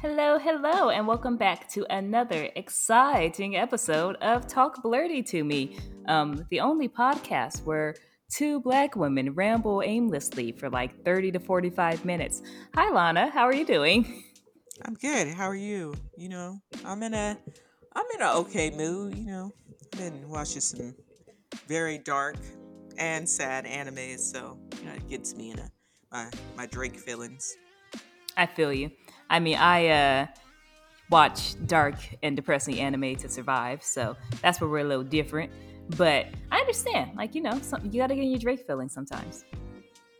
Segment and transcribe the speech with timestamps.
[0.00, 6.46] Hello, hello, and welcome back to another exciting episode of Talk Blerdy to Me, um,
[6.50, 7.96] the only podcast where
[8.30, 12.42] two black women ramble aimlessly for like 30 to 45 minutes.
[12.76, 14.22] Hi, Lana, how are you doing?
[14.84, 15.26] I'm good.
[15.34, 15.94] How are you?
[16.16, 17.36] You know, I'm in a
[17.92, 19.50] I'm in an okay mood, you know.
[19.82, 20.94] I've been watching some
[21.66, 22.36] very dark
[22.98, 25.68] and sad animes, so you know, it gets me in a
[26.12, 27.56] my my Drake feelings.
[28.36, 28.92] I feel you.
[29.30, 30.26] I mean, I uh,
[31.10, 35.52] watch dark and depressing anime to survive, so that's where we're a little different.
[35.96, 38.92] But I understand, like you know, some, you got to get in your Drake feelings
[38.92, 39.44] sometimes.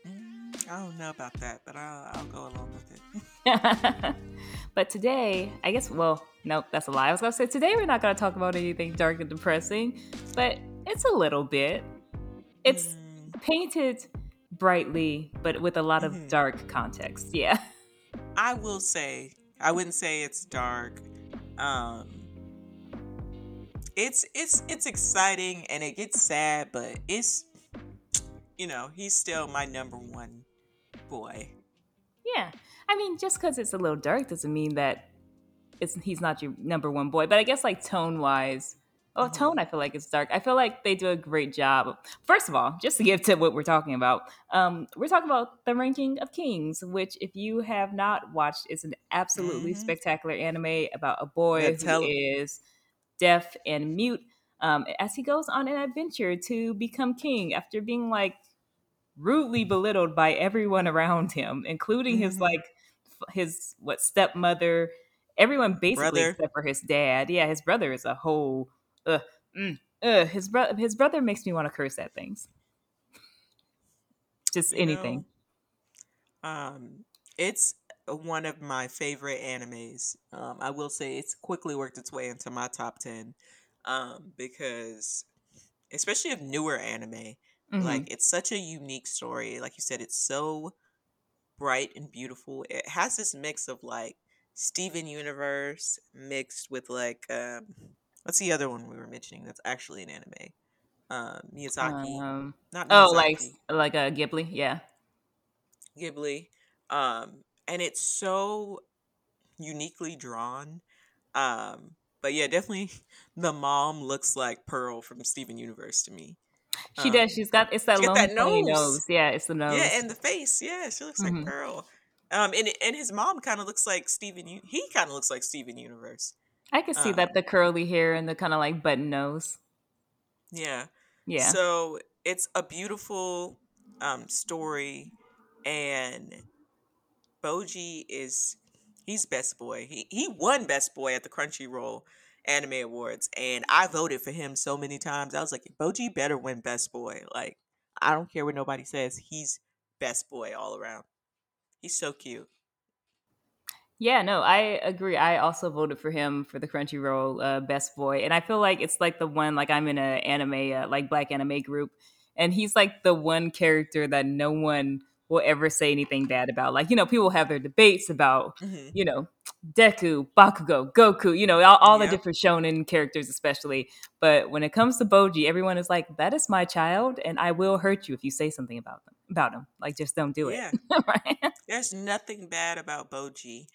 [0.07, 4.15] Mm, I don't know about that, but I'll, I'll go along with it.
[4.75, 7.09] but today, I guess, well, nope, that's a lie.
[7.09, 9.99] I was gonna say today we're not gonna talk about anything dark and depressing,
[10.35, 11.83] but it's a little bit.
[12.63, 13.41] It's mm.
[13.41, 14.05] painted
[14.51, 16.27] brightly, but with a lot of mm-hmm.
[16.27, 17.33] dark context.
[17.33, 17.59] Yeah.
[18.41, 21.01] I will say, I wouldn't say it's dark.
[21.57, 22.07] Um,
[23.97, 27.43] it's it's it's exciting and it gets sad, but it's
[28.57, 30.45] you know he's still my number one
[31.09, 31.49] boy.
[32.33, 32.51] Yeah,
[32.87, 35.09] I mean, just because it's a little dark doesn't mean that
[35.81, 37.27] it's he's not your number one boy.
[37.27, 38.77] But I guess like tone wise,
[39.19, 40.29] Oh, tone, I feel like it's dark.
[40.31, 41.97] I feel like they do a great job.
[42.25, 45.65] First of all, just to give to what we're talking about, um, we're talking about
[45.65, 49.81] the ranking of kings, which, if you have not watched, is an absolutely mm-hmm.
[49.81, 52.61] spectacular anime about a boy yeah, who is
[53.19, 54.21] deaf and mute
[54.61, 58.35] um, as he goes on an adventure to become king after being like
[59.17, 62.23] rudely belittled by everyone around him, including mm-hmm.
[62.23, 62.65] his like
[63.31, 64.91] his what stepmother,
[65.37, 66.29] everyone basically brother.
[66.29, 67.29] except for his dad.
[67.29, 68.69] Yeah, his brother is a whole
[69.05, 69.19] uh,
[69.57, 72.47] mm, uh, his brother his brother makes me want to curse at things.
[74.53, 75.25] Just you anything.
[76.43, 76.89] Know, um,
[77.37, 77.75] it's
[78.07, 80.15] one of my favorite animes.
[80.33, 83.33] Um, I will say it's quickly worked its way into my top ten.
[83.85, 85.25] Um, because
[85.93, 87.81] especially of newer anime, mm-hmm.
[87.81, 89.59] like it's such a unique story.
[89.59, 90.73] Like you said, it's so
[91.57, 92.65] bright and beautiful.
[92.69, 94.17] It has this mix of like
[94.53, 97.67] Steven Universe mixed with like um
[98.29, 100.53] What's the other one we were mentioning that's actually an anime?
[101.09, 102.21] Uh, Miyazaki.
[102.21, 103.09] Um, not Miyazaki.
[103.09, 104.81] Oh, like like a Ghibli, yeah.
[105.99, 106.45] Ghibli.
[106.91, 107.37] Um,
[107.67, 108.83] and it's so
[109.57, 110.81] uniquely drawn.
[111.33, 112.91] Um, but yeah, definitely
[113.35, 116.35] the mom looks like Pearl from Steven Universe to me.
[117.01, 117.31] She um, does.
[117.31, 118.67] She's got it's that long that nose.
[118.67, 119.05] nose.
[119.09, 119.75] Yeah, it's the nose.
[119.75, 120.61] Yeah, and the face.
[120.61, 121.45] Yeah, she looks like mm-hmm.
[121.45, 121.87] Pearl.
[122.29, 124.45] Um, and and his mom kind of looks like Steven.
[124.45, 126.35] He kind of looks like Steven Universe.
[126.71, 129.57] I can see um, that the curly hair and the kind of like button nose.
[130.51, 130.85] Yeah.
[131.25, 131.49] Yeah.
[131.49, 133.57] So it's a beautiful
[134.01, 135.11] um, story,
[135.65, 136.33] and
[137.43, 138.57] Boji is
[139.05, 139.87] he's best boy.
[139.89, 142.01] He he won best boy at the Crunchyroll
[142.45, 145.35] Anime Awards, and I voted for him so many times.
[145.35, 147.23] I was like, Boji better win best boy.
[147.33, 147.57] Like
[148.01, 149.17] I don't care what nobody says.
[149.17, 149.59] He's
[149.99, 151.03] best boy all around.
[151.81, 152.49] He's so cute.
[154.01, 155.17] Yeah, no, I agree.
[155.17, 158.79] I also voted for him for the Crunchyroll uh, Best Boy, and I feel like
[158.79, 161.91] it's like the one like I'm in an anime uh, like Black anime group,
[162.37, 166.73] and he's like the one character that no one will ever say anything bad about.
[166.73, 168.87] Like you know, people have their debates about mm-hmm.
[168.93, 169.27] you know
[169.73, 172.09] Deku, Bakugo, Goku, you know all, all yep.
[172.09, 173.89] the different shonen characters, especially.
[174.21, 177.51] But when it comes to Boji, everyone is like, "That is my child, and I
[177.51, 179.67] will hurt you if you say something about them about him.
[179.81, 180.71] Like just don't do it." Yeah,
[181.05, 181.37] right?
[181.67, 183.67] There's nothing bad about Bojji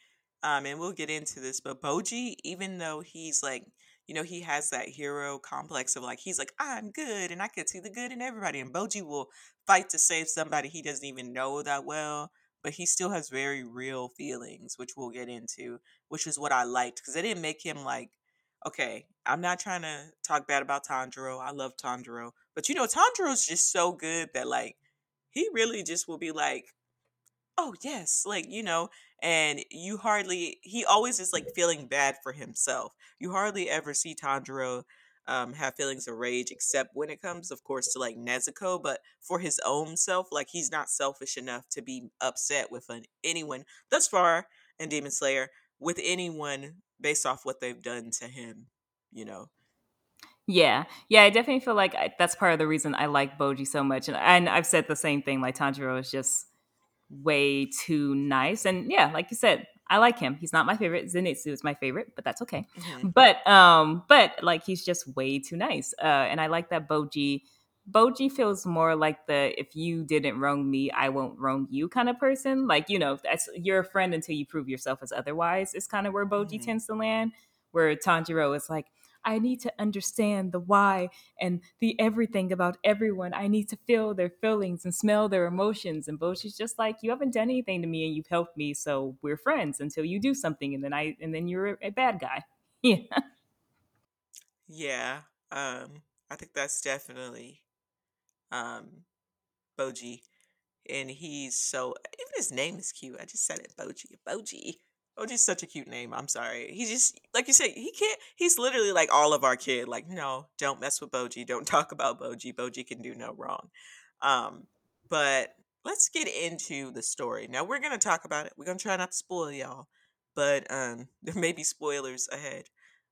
[0.44, 3.64] um, and we'll get into this, but Boji, even though he's like,
[4.06, 7.48] you know, he has that hero complex of like, he's like, I'm good and I
[7.48, 8.60] can see the good in everybody.
[8.60, 9.28] And Boji will
[9.66, 12.30] fight to save somebody he doesn't even know that well,
[12.62, 15.78] but he still has very real feelings, which we'll get into,
[16.10, 18.10] which is what I liked because they didn't make him like,
[18.66, 21.40] okay, I'm not trying to talk bad about Tanjiro.
[21.40, 22.32] I love Tanjiro.
[22.54, 24.76] But you know, Tanjiro's just so good that like,
[25.30, 26.66] he really just will be like,
[27.56, 28.88] oh yes like you know
[29.24, 34.14] and you hardly he always is like feeling bad for himself you hardly ever see
[34.14, 34.84] tanjiro
[35.26, 39.00] um, have feelings of rage except when it comes of course to like nezuko but
[39.20, 43.64] for his own self like he's not selfish enough to be upset with an, anyone
[43.90, 44.46] thus far
[44.78, 45.48] in demon slayer
[45.80, 48.66] with anyone based off what they've done to him
[49.10, 49.48] you know
[50.46, 53.66] yeah, yeah, I definitely feel like I, that's part of the reason I like Boji
[53.66, 55.40] so much, and, and I've said the same thing.
[55.40, 56.48] Like Tanjiro is just
[57.22, 58.64] way too nice.
[58.64, 60.36] And yeah, like you said, I like him.
[60.40, 61.06] He's not my favorite.
[61.06, 62.66] Zenitsu is my favorite, but that's okay.
[62.78, 63.08] Mm-hmm.
[63.08, 65.94] But um, but like he's just way too nice.
[66.02, 67.42] Uh, and I like that Boji.
[67.90, 72.08] Boji feels more like the if you didn't wrong me, I won't wrong you kind
[72.08, 72.66] of person.
[72.66, 76.06] Like, you know, that's you're a friend until you prove yourself as otherwise, is kind
[76.06, 77.32] of where Bojji hmm tends to land.
[77.72, 78.86] Where Tanjiro is like,
[79.24, 81.08] I need to understand the why
[81.40, 83.34] and the everything about everyone.
[83.34, 86.08] I need to feel their feelings and smell their emotions.
[86.08, 89.16] And Bojji's just like, you haven't done anything to me and you've helped me, so
[89.22, 92.42] we're friends until you do something and then I and then you're a bad guy.
[92.82, 92.98] Yeah.
[94.68, 95.20] Yeah.
[95.50, 97.62] Um, I think that's definitely
[98.52, 99.04] um
[99.78, 100.22] Boji.
[100.88, 103.18] And he's so even his name is cute.
[103.20, 104.16] I just said it, Boji.
[104.28, 104.78] Boji.
[105.18, 106.12] Boji's such a cute name.
[106.12, 106.72] I'm sorry.
[106.72, 109.88] He's just like you say, he can't he's literally like all of our kid.
[109.88, 111.46] Like, no, don't mess with Boji.
[111.46, 112.54] Don't talk about Boji.
[112.54, 113.68] Boji can do no wrong.
[114.22, 114.66] Um,
[115.08, 117.46] but let's get into the story.
[117.48, 118.54] Now we're gonna talk about it.
[118.56, 119.88] We're gonna try not to spoil y'all,
[120.34, 122.64] but um there may be spoilers ahead.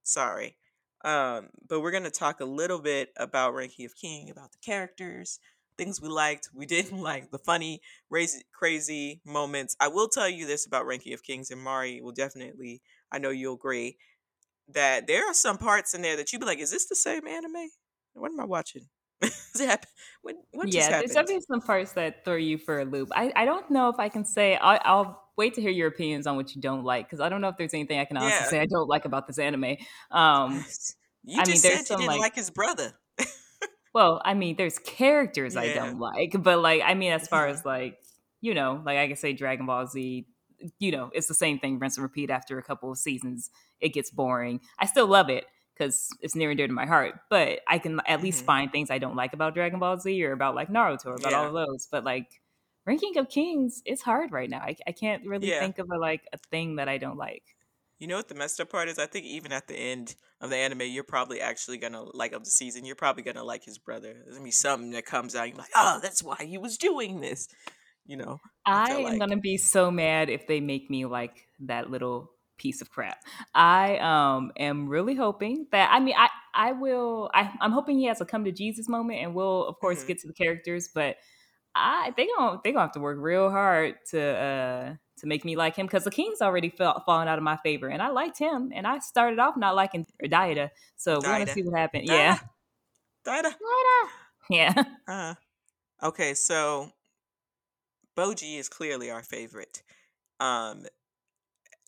[0.02, 0.56] Sorry.
[1.04, 5.38] Um, but we're gonna talk a little bit about Ranking of King, about the characters,
[5.78, 7.80] things we liked, we didn't like, the funny,
[8.10, 9.76] crazy, crazy moments.
[9.80, 13.30] I will tell you this about Ranking of Kings, and Mari will definitely, I know
[13.30, 13.98] you'll agree,
[14.69, 17.26] that there are some parts in there that you'd be like, is this the same
[17.26, 17.70] anime?
[18.14, 18.88] What am I watching?
[20.22, 23.08] What, what just Yeah, there's definitely some parts that throw you for a loop.
[23.12, 26.26] I, I don't know if I can say, I, I'll wait to hear your opinions
[26.26, 28.44] on what you don't like, because I don't know if there's anything I can honestly
[28.44, 28.50] Yeah.
[28.50, 29.76] say I don't like about this anime.
[30.10, 30.64] Um,
[31.25, 32.94] You I mean, just there's said you some didn't like, like his brother.
[33.92, 37.64] Well, I mean, there's characters I don't like, but like, I mean, as far as
[37.64, 37.98] like,
[38.40, 40.26] you know, like I can say Dragon Ball Z,
[40.78, 43.50] you know, it's the same thing, rinse and repeat after a couple of seasons.
[43.80, 44.60] It gets boring.
[44.78, 45.44] I still love it
[45.74, 48.70] because it's near and dear to my heart, but I can at least hmm find
[48.70, 51.48] things I don't like about Dragon Ball Z or about like Naruto or about all
[51.48, 51.88] of those.
[51.90, 52.40] But like,
[52.84, 54.58] Ranking of Kings, it's hard right now.
[54.60, 55.58] I, I can't really Yeah.
[55.58, 57.44] think of a like a thing that I don't like.
[58.02, 58.99] You know what the messed up part is?
[58.99, 62.43] I think even at the end of the anime, you're probably actually gonna like of
[62.44, 62.84] the season.
[62.84, 64.12] You're probably gonna like his brother.
[64.25, 65.49] There's gonna be something that comes out.
[65.49, 67.46] You're like, oh, that's why he was doing this.
[68.04, 71.46] You know, I I am like, gonna be so mad if they make me like
[71.60, 73.19] that little piece of crap.
[73.54, 78.06] I um am really hoping that I mean I I will I, I'm hoping he
[78.06, 80.88] has a come to Jesus moment and we'll of course hmm get to the characters,
[80.94, 81.16] but
[81.75, 85.56] I they gonna they gonna have to work real hard to uh to make me
[85.56, 88.38] like him because the King's already fell fallen out of my favor and I liked
[88.38, 92.06] him and I started off not liking Daida, so we're gonna see what happened.
[92.06, 92.38] Yeah,
[93.26, 94.08] Dida, Dida.
[94.50, 95.34] yeah, Uh,
[96.02, 96.90] okay, so
[98.16, 99.82] Boji is clearly our favorite.
[100.40, 100.86] Um,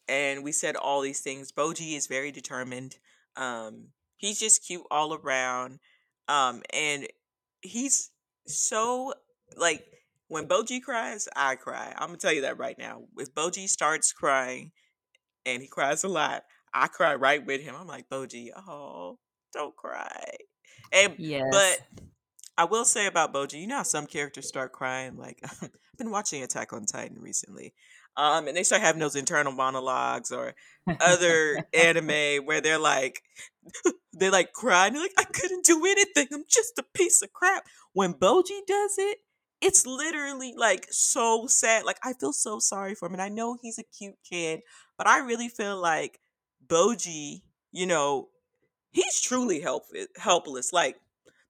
[0.08, 1.50] and we said all these things.
[1.50, 2.96] Boji is very determined.
[3.37, 5.80] Um, he's just cute all around.
[6.28, 7.08] Um, and
[7.62, 8.10] he's
[8.46, 9.12] so
[9.56, 9.84] like
[10.34, 11.94] when Boji cries, I cry.
[11.96, 13.02] I'm gonna tell you that right now.
[13.19, 14.72] If Boji starts crying
[15.46, 16.42] and he cries a lot,
[16.75, 17.76] I cry right with him.
[17.78, 19.19] I'm like, Boji, oh,
[19.52, 20.25] don't cry.
[20.92, 21.14] And
[21.50, 21.78] but.
[22.56, 25.16] I will say about Boji, you know how some characters start crying?
[25.16, 27.75] Like I've been watching Attack on Titan recently.
[28.16, 30.54] Um, and they start having those internal monologues or
[31.00, 33.22] other anime where they're like
[34.19, 36.28] they like cry and they're like, I couldn't do anything.
[36.32, 37.64] I'm just a piece of crap.
[37.92, 39.19] When Boji does it,
[39.60, 41.84] it's literally like so sad.
[41.84, 43.14] Like I feel so sorry for him.
[43.14, 44.60] And I know he's a cute kid,
[44.98, 46.20] but I really feel like
[46.66, 47.42] Boji,
[47.72, 48.28] you know,
[48.92, 50.72] he's truly help- eh, helpless.
[50.72, 50.96] Like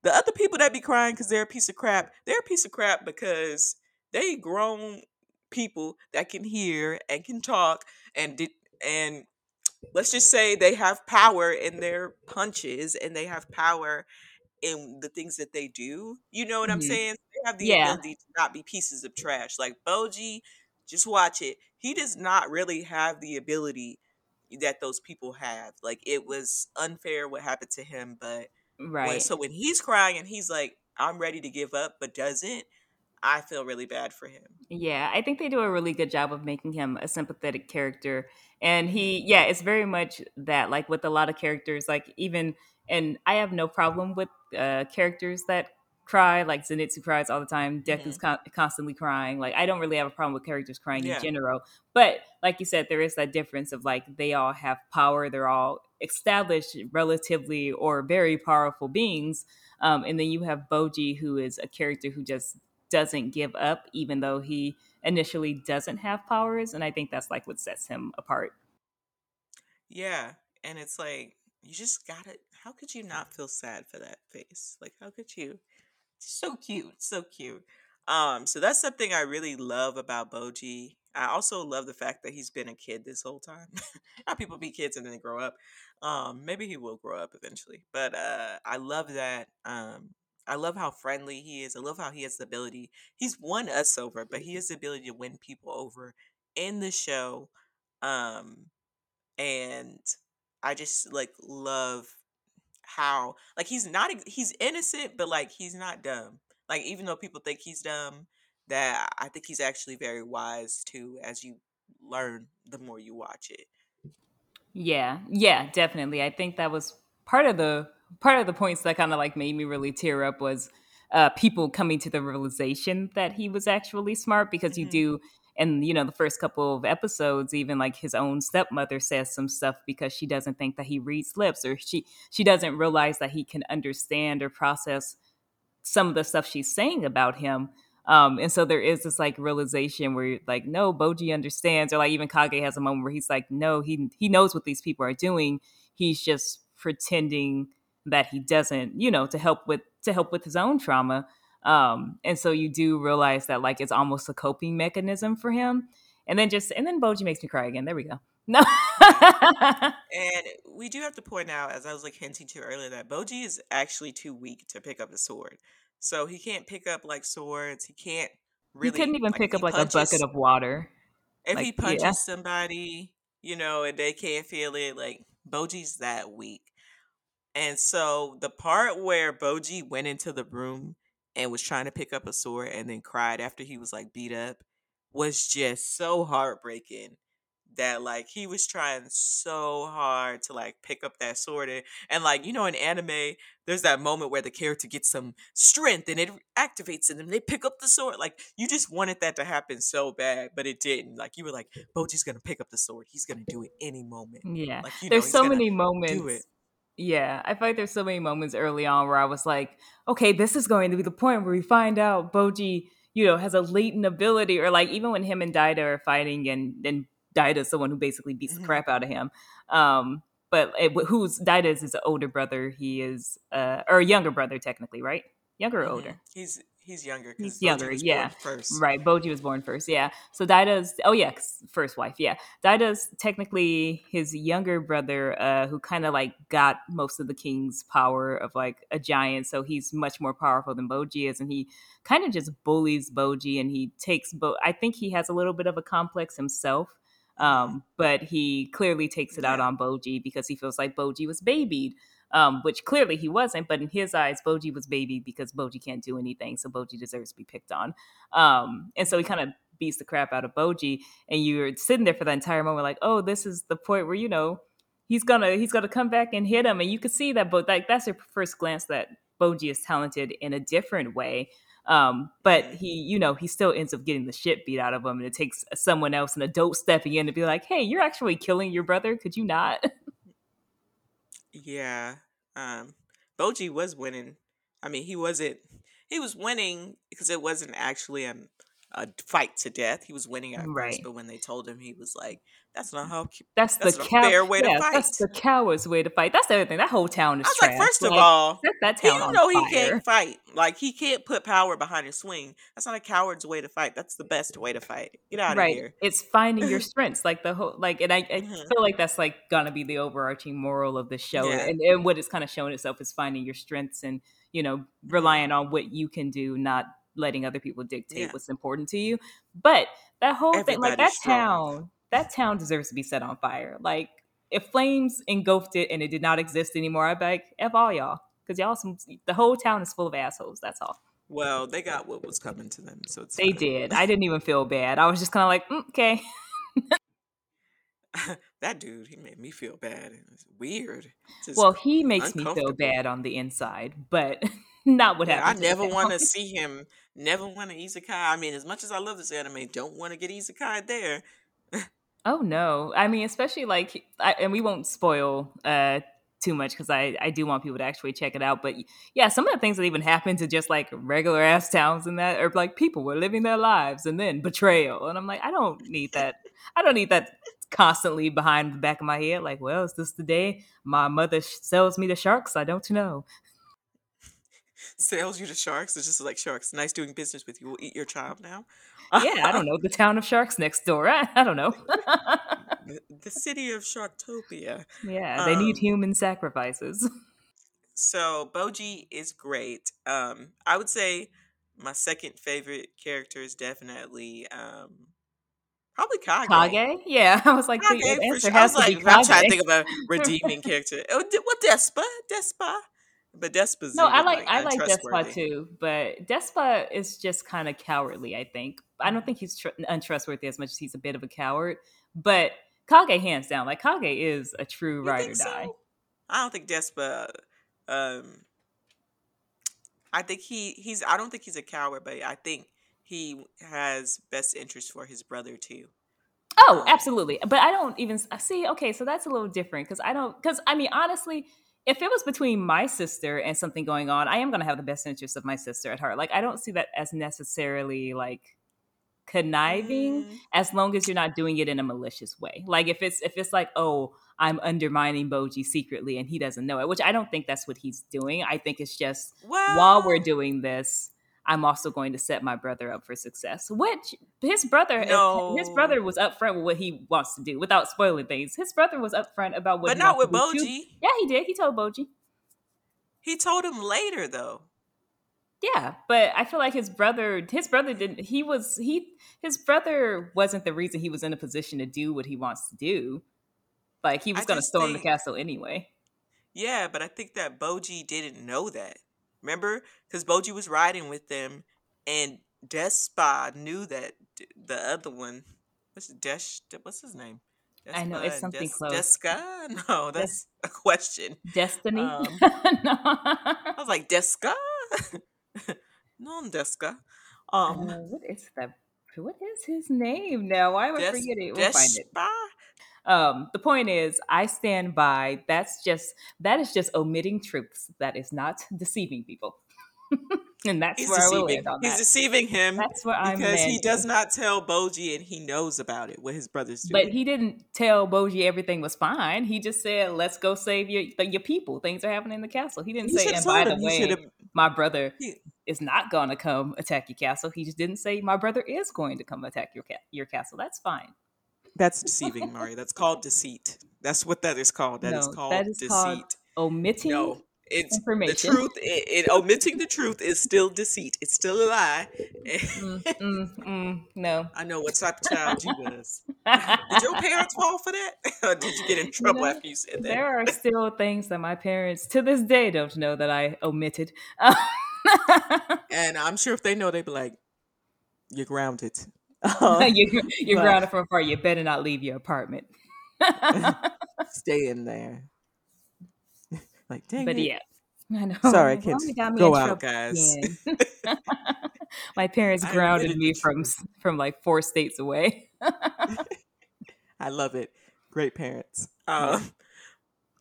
[0.03, 2.65] the other people that be crying because they're a piece of crap, they're a piece
[2.65, 3.77] of crap because
[4.13, 5.03] they grown
[5.51, 7.85] people that can hear and can talk
[8.15, 8.51] and did
[8.87, 9.25] and
[9.95, 14.05] let's just say they have power in their punches and they have power
[14.65, 16.19] in the things that they do.
[16.31, 16.83] You know what I'm Mhm.
[16.83, 17.17] saying?
[17.35, 19.59] They have the Yeah, ability to not be pieces of trash.
[19.59, 20.41] Like Boji,
[20.89, 21.59] just watch it.
[21.79, 24.01] He does not really have the ability
[24.61, 25.75] that those people have.
[25.83, 28.49] Like it was unfair what happened to him, but
[28.99, 29.21] when right.
[29.21, 32.65] so when he's crying and he's like, I'm ready to give up, but doesn't,
[33.23, 34.61] I feel really bad for him.
[34.71, 38.29] Yeah, I think they do a really good job of making him a sympathetic character.
[38.63, 42.55] And he, yeah, it's very much that, like with a lot of characters, like even,
[42.89, 45.71] and I have no problem with uh, characters that
[46.05, 49.39] cry, like Zenitsu cries all the time, Deku's hmm con- constantly crying.
[49.39, 51.63] Like, I don't really have a problem with characters crying in general.
[51.95, 55.49] But like you said, there is that difference of like they all have power, they're
[55.49, 59.47] all established, relatively, or very powerful beings.
[59.81, 62.57] Um, and then you have Boji, who is a character who just
[62.91, 66.75] doesn't give up, even though he initially doesn't have powers.
[66.75, 68.53] And I think that's like what sets him apart.
[69.89, 70.33] Yeah.
[70.63, 74.77] And it's like, you just gotta, how could you not feel sad for that face?
[74.81, 75.59] Like, how could you?
[76.25, 77.63] so cute, so cute.
[78.09, 80.97] Um, so that's something I really love about Boji.
[81.15, 83.69] I also love the fact that he's been a kid this whole time.
[84.27, 85.55] How people be kids and then grow up.
[86.03, 89.49] Um, maybe he will grow up eventually, but uh, I love that.
[89.65, 90.11] Um,
[90.47, 91.75] I love how friendly he is.
[91.75, 92.91] I love how he has the ability.
[93.17, 96.15] He's won us over, but he has the ability to win people over
[96.55, 97.49] in the show.
[98.03, 98.67] Um,
[99.39, 100.01] and
[100.63, 102.07] I just like love
[102.87, 106.41] how like he's not he's innocent, but like he's not dumb.
[106.69, 108.27] Like even though people think he's dumb,
[108.69, 111.19] that I think he's actually very wise too.
[111.23, 111.57] As you
[112.03, 113.67] learn, the more you watch it.
[114.73, 116.23] Yeah, yeah, definitely.
[116.23, 117.89] I think that was part of the
[118.21, 120.71] part of the points that kind of like made me really tear up was
[121.13, 125.21] uh, people coming to the realization that he was actually smart because you hmm do
[125.57, 129.49] and you know the first couple of episodes even like his own stepmother says some
[129.49, 133.31] stuff because she doesn't think that he reads lips or she she doesn't realize that
[133.31, 135.17] he can understand or process
[135.85, 137.69] some of the stuff she's saying about him.
[138.07, 142.11] Um, and so there is this like realization where like, no, Boji understands, or like
[142.11, 145.07] even Kage has a moment where he's like, no, he he knows what these people
[145.07, 145.61] are doing.
[145.95, 147.69] He's just pretending
[148.07, 151.27] that he doesn't, you know, to help with to help with his own trauma.
[151.65, 155.89] Um, and so you do realize that like it's almost a coping mechanism for him.
[156.27, 157.85] And then just and then Boji makes me cry again.
[157.85, 158.21] There we go.
[158.47, 158.63] No.
[160.15, 163.09] And we do have to point out, as I was like hinting to earlier, that
[163.09, 165.59] Boji is actually too weak to pick up a sword.
[165.99, 167.85] So he can't pick up like swords.
[167.85, 168.31] He can't
[168.75, 168.91] really.
[168.91, 170.89] he couldn't even like pick up like a bucket of water.
[171.45, 171.85] if Like, he yeah.
[171.85, 173.11] punches somebody,
[173.43, 176.63] you know, and they can't feel it, like Boji's that weak.
[177.57, 180.97] And so the part where Boji went into the room
[181.37, 184.13] and was trying to pick up a sword and then cried after he was like
[184.13, 184.63] beat up
[185.13, 187.17] was just so heartbreaking
[187.77, 192.23] that like he was trying so hard to like pick up that sword and, and
[192.23, 193.35] like you know in anime
[193.67, 197.41] there's that moment where the character gets some strength and it activates it and they
[197.41, 200.79] pick up the sword like you just wanted that to happen so bad but it
[200.79, 203.71] didn't like you were like Boji's gonna pick up the sword he's gonna do it
[203.81, 204.81] any moment Yeah.
[204.85, 206.45] like you know There's so many moments.
[206.97, 207.43] Yeah.
[207.45, 210.55] I feel like there's so many moments early on where I was like, okay, this
[210.57, 213.61] is going to be the point where we find out Boji, you know, has a
[213.61, 214.61] latent ability.
[214.61, 217.97] Or like even when him and Daida are fighting and then Daida's the one who
[217.97, 219.31] basically beats the hmm crap out of him.
[219.69, 222.69] Um, but it, who's Daida's his older brother.
[222.71, 225.25] He is, uh, or younger brother technically, right?
[225.59, 226.21] Younger or hmm older?
[226.33, 228.29] he's he's younger He's younger, was born yeah.
[228.29, 229.03] first Right.
[229.03, 230.11] Boji was born first, yeah.
[230.33, 231.33] So Daida's oh yeah,
[231.71, 232.37] first wife, yeah.
[232.63, 237.83] Daida's technically his younger brother, uh, who kind of like got most of the king's
[237.85, 239.47] power of like a giant.
[239.47, 241.69] So he's much more powerful than Boji is, and he
[242.05, 244.57] kind of just bullies Boji, and he takes Bo.
[244.63, 246.89] I think he has a little bit of a complex himself.
[247.39, 251.27] hmm Um, but he clearly takes it out on Boji because he feels like Boji
[251.27, 251.95] was babied
[252.35, 253.69] um, which clearly he wasn't.
[253.69, 257.31] But in his eyes, Boji was baby because Boji can't do anything, so Boji deserves
[257.31, 257.95] to be picked on.
[258.33, 259.49] Um, and so he kind of
[259.79, 262.99] beats the crap out of Boji, and you're sitting there for the entire moment, like,
[263.01, 264.61] oh, this is the point where you know
[265.07, 267.51] he's gonna he's gonna come back and hit him, and you can see that.
[267.51, 269.09] But like that's your first glance that
[269.41, 271.51] Boji is talented in a different way.
[271.87, 275.05] Um, but he, you know, he still ends up getting the shit beat out of
[275.05, 278.01] him, and it takes someone else, an adult, stepping in to be like, "Hey, you're
[278.01, 279.17] actually killing your brother.
[279.17, 279.85] Could you not?"
[281.55, 282.17] Yeah.
[282.57, 282.95] Um
[283.39, 284.37] Boji was winning.
[284.83, 285.59] I mean, he wasn't
[286.09, 288.35] he was winning because it wasn't actually a,
[288.95, 290.05] a fight to death.
[290.05, 292.41] He was winning at first, but when they told him he was like,
[292.75, 294.23] that's not how cu- That's the cow.
[294.23, 296.33] fair way to Yeah, that's the coward's way to fight.
[296.33, 296.79] That's the other thing.
[296.79, 297.47] That whole town is.
[297.47, 297.87] I was like, trash.
[297.87, 299.71] first of Like, all, set that he town on know he fire.
[299.71, 300.39] can't fight.
[300.55, 302.55] Like he can't put power behind his swing.
[302.75, 303.95] That's not a coward's way to fight.
[303.95, 305.19] That's the best way to fight.
[305.31, 305.75] Get out of Right.
[305.75, 305.95] here.
[306.03, 307.25] It's finding your strengths.
[307.25, 309.99] Like the whole like and I, I hmm feel like that's like gonna be the
[309.99, 311.49] overarching moral of the show.
[311.49, 311.67] Yeah.
[311.69, 314.21] And, and what it's kind of showing itself is finding your strengths and,
[314.53, 316.87] you know, relying on what you can do, not
[317.17, 318.33] letting other people dictate Yeah.
[318.33, 319.19] what's important to you.
[319.55, 319.89] But
[320.21, 321.39] that whole thing, like that strong.
[321.39, 323.77] town, that town deserves to be set on fire.
[323.81, 324.11] Like
[324.51, 327.93] if flames engulfed it and it did not exist anymore, I'd be like, F all
[327.93, 328.21] y'all.
[328.47, 330.61] Because y'all some the whole town is full of assholes.
[330.61, 331.01] That's all.
[331.29, 333.57] Well, they got what was coming to them, so it's They fine.
[333.57, 333.93] did.
[333.93, 334.99] I didn't even feel bad.
[334.99, 336.23] I was just kind of like, mm, okay.
[338.61, 340.13] that dude, he made me feel bad.
[340.13, 341.13] It was weird.
[341.57, 344.43] Well, he makes me feel bad on the inside, but
[344.87, 346.87] not what Yeah, I happened the never want to see him.
[347.17, 348.11] Never want to isekai.
[348.11, 351.23] I mean, as much as I love this anime, don't want to get isekai there.
[352.27, 352.93] Oh no!
[352.97, 356.01] I mean, especially like, I, and we won't spoil uh
[356.43, 358.63] too much because I I do want people to actually check it out.
[358.63, 358.75] But
[359.15, 362.19] yeah, some of the things that even happen to just like regular ass towns and
[362.19, 365.51] that, or like people were living their lives and then betrayal, and I'm like, I
[365.51, 366.37] don't need that.
[366.77, 367.37] I don't need that
[367.71, 369.43] constantly behind the back of my head.
[369.43, 372.57] Like, well, is this the day my mother sells me the sharks?
[372.57, 373.25] I don't know.
[374.97, 375.97] Sells you to sharks.
[375.97, 376.73] It's just like sharks.
[376.73, 377.69] Nice doing business with you.
[377.69, 378.65] We'll eat your child now.
[379.13, 381.09] Yeah, I don't know the town of sharks next door.
[381.09, 381.71] I, I don't know.
[382.87, 384.85] the, the city of Sharktopia.
[385.07, 387.09] yeah, they need Um, human sacrifices.
[387.95, 389.93] so Boji is great.
[390.07, 391.29] Um, I would say
[391.77, 394.91] my second favorite character is definitely um
[395.95, 396.49] probably Kage.
[396.49, 397.01] Kage?
[397.07, 398.51] Yeah, I was like, the Kage for answer sure.
[398.51, 401.05] Has to be like, I'm trying to think of a redeeming character.
[401.11, 402.03] Oh, what Despa?
[402.33, 402.79] Despa?
[403.39, 407.69] But Despa's No, I like like I like Despa too, but Despa is just kind
[407.69, 408.37] of cowardly.
[408.37, 411.23] I think I don't think he's tr- untrustworthy as much as he's a bit of
[411.23, 411.79] a coward.
[412.15, 412.53] But
[412.89, 415.67] Kage, hands down, like Kage is a true You ride or die.
[416.29, 417.29] I don't think Despa.
[417.89, 418.43] Um,
[420.13, 421.03] I think he he's.
[421.03, 422.67] I don't think he's a coward, but I think
[423.03, 425.87] he has best interest for his brother too.
[426.57, 427.39] Oh, Um, absolutely.
[427.43, 428.67] But I don't even see.
[428.69, 430.41] Okay, so that's a little different because I don't.
[430.41, 431.47] Because I mean, honestly,
[431.87, 434.79] if it was between my sister and something going on, I am going to have
[434.79, 436.17] the best interest of my sister at heart.
[436.17, 438.57] Like, I don't see that as necessarily like
[439.27, 442.65] conniving mm, as long as you're not doing it in a malicious way.
[442.67, 446.81] Like if it's if it's like, oh, I'm undermining Boji secretly and he doesn't know
[446.81, 448.43] it, which I don't think that's what he's doing.
[448.43, 451.11] I think it's just while we're doing this,
[451.47, 453.67] I'm also going to set my brother up for success.
[453.71, 458.27] Which his brother his brother was upfront with what he wants to do without spoiling
[458.27, 458.55] things.
[458.57, 460.65] His brother was upfront about what but he not wants to with too.
[460.65, 460.81] Boji.
[461.03, 461.47] Yeah, he did.
[461.47, 462.07] He told Boji.
[463.21, 464.63] He told him later though.
[465.63, 468.21] Yeah, but I feel like his brother, his brother didn't.
[468.21, 469.07] He was he.
[469.41, 472.69] His brother wasn't the reason he was in a position to do what he wants
[472.69, 473.23] to do.
[474.03, 475.89] Like he was going to storm the castle anyway.
[476.55, 478.99] yeah, but I think that Boji didn't know that.
[479.45, 481.65] Remember, because Boji was riding with them,
[482.07, 484.13] and Despa knew that
[484.57, 485.45] the other one,
[485.93, 486.63] what's Desh?
[486.83, 487.41] What's his name?
[487.93, 489.19] I know it's something Des, close.
[489.21, 489.37] Desca?
[489.89, 491.37] No, Des- that's a question.
[491.53, 492.01] Destiny.
[492.01, 492.97] Um, no.
[493.05, 494.55] I was like Desca,
[496.19, 496.97] non Desca.
[497.53, 498.71] Um, Uh, what is that?
[499.17, 500.73] What is his name now?
[500.73, 501.53] Why am I Des forgetting?
[501.55, 502.09] We'll find it.
[503.07, 505.45] Um, the point is, I stand by.
[505.47, 507.91] That's just that is just omitting truths.
[507.99, 509.57] That is not deceiving people,
[510.67, 511.65] and that's He's where deceiving.
[511.83, 511.99] He's that.
[511.99, 516.11] deceiving him That's where I'm because he does not tell Boji, and he knows about
[516.11, 516.19] it.
[516.21, 517.05] What his brother's doing.
[517.05, 519.45] But he didn't tell Boji everything was fine.
[519.45, 521.81] He just said, "Let's go save your your people.
[521.81, 523.81] Things are happening in the castle." He didn't He say, "And by the him.
[523.81, 525.35] He should way, my brother He,
[525.67, 528.91] is not going to come attack your castle." He just didn't say, "My brother is
[528.91, 531.13] going to come attack your ca- your castle." That's fine.
[531.77, 532.75] That's deceiving, Mari.
[532.75, 533.79] That's called deceit.
[534.03, 535.03] That's what that is called.
[535.03, 536.37] That is No, that called is called deceit.
[536.57, 538.73] omitting No, it's the truth.
[538.77, 541.17] It, it omitting the truth is still deceit.
[541.21, 542.09] It's still a lie.
[542.47, 544.47] Mm, mm, mm, no.
[544.55, 546.21] I know what type of child you was.
[546.27, 549.67] Did your parents fall for that, or did you get in you trouble know, after
[549.69, 550.03] you said that?
[550.03, 554.13] there are still things that my parents to this day don't know that I omitted.
[555.91, 557.35] And I'm sure if they know, they'd be like,
[558.31, 558.99] "You're grounded."
[559.61, 561.21] Uh, you, you're but grounded from afar.
[561.21, 562.67] You better not leave your apartment.
[564.31, 565.25] stay in there.
[566.91, 567.47] Like, dang but it.
[567.47, 567.59] yeah,
[568.15, 568.37] I know.
[568.43, 569.07] Sorry, kids.
[569.07, 570.37] they got me Go out, guys.
[572.15, 573.65] my parents grounded me from
[574.01, 575.49] from like four states away.
[577.19, 577.73] I love it.
[578.11, 578.87] Great parents.
[579.09, 579.51] Um,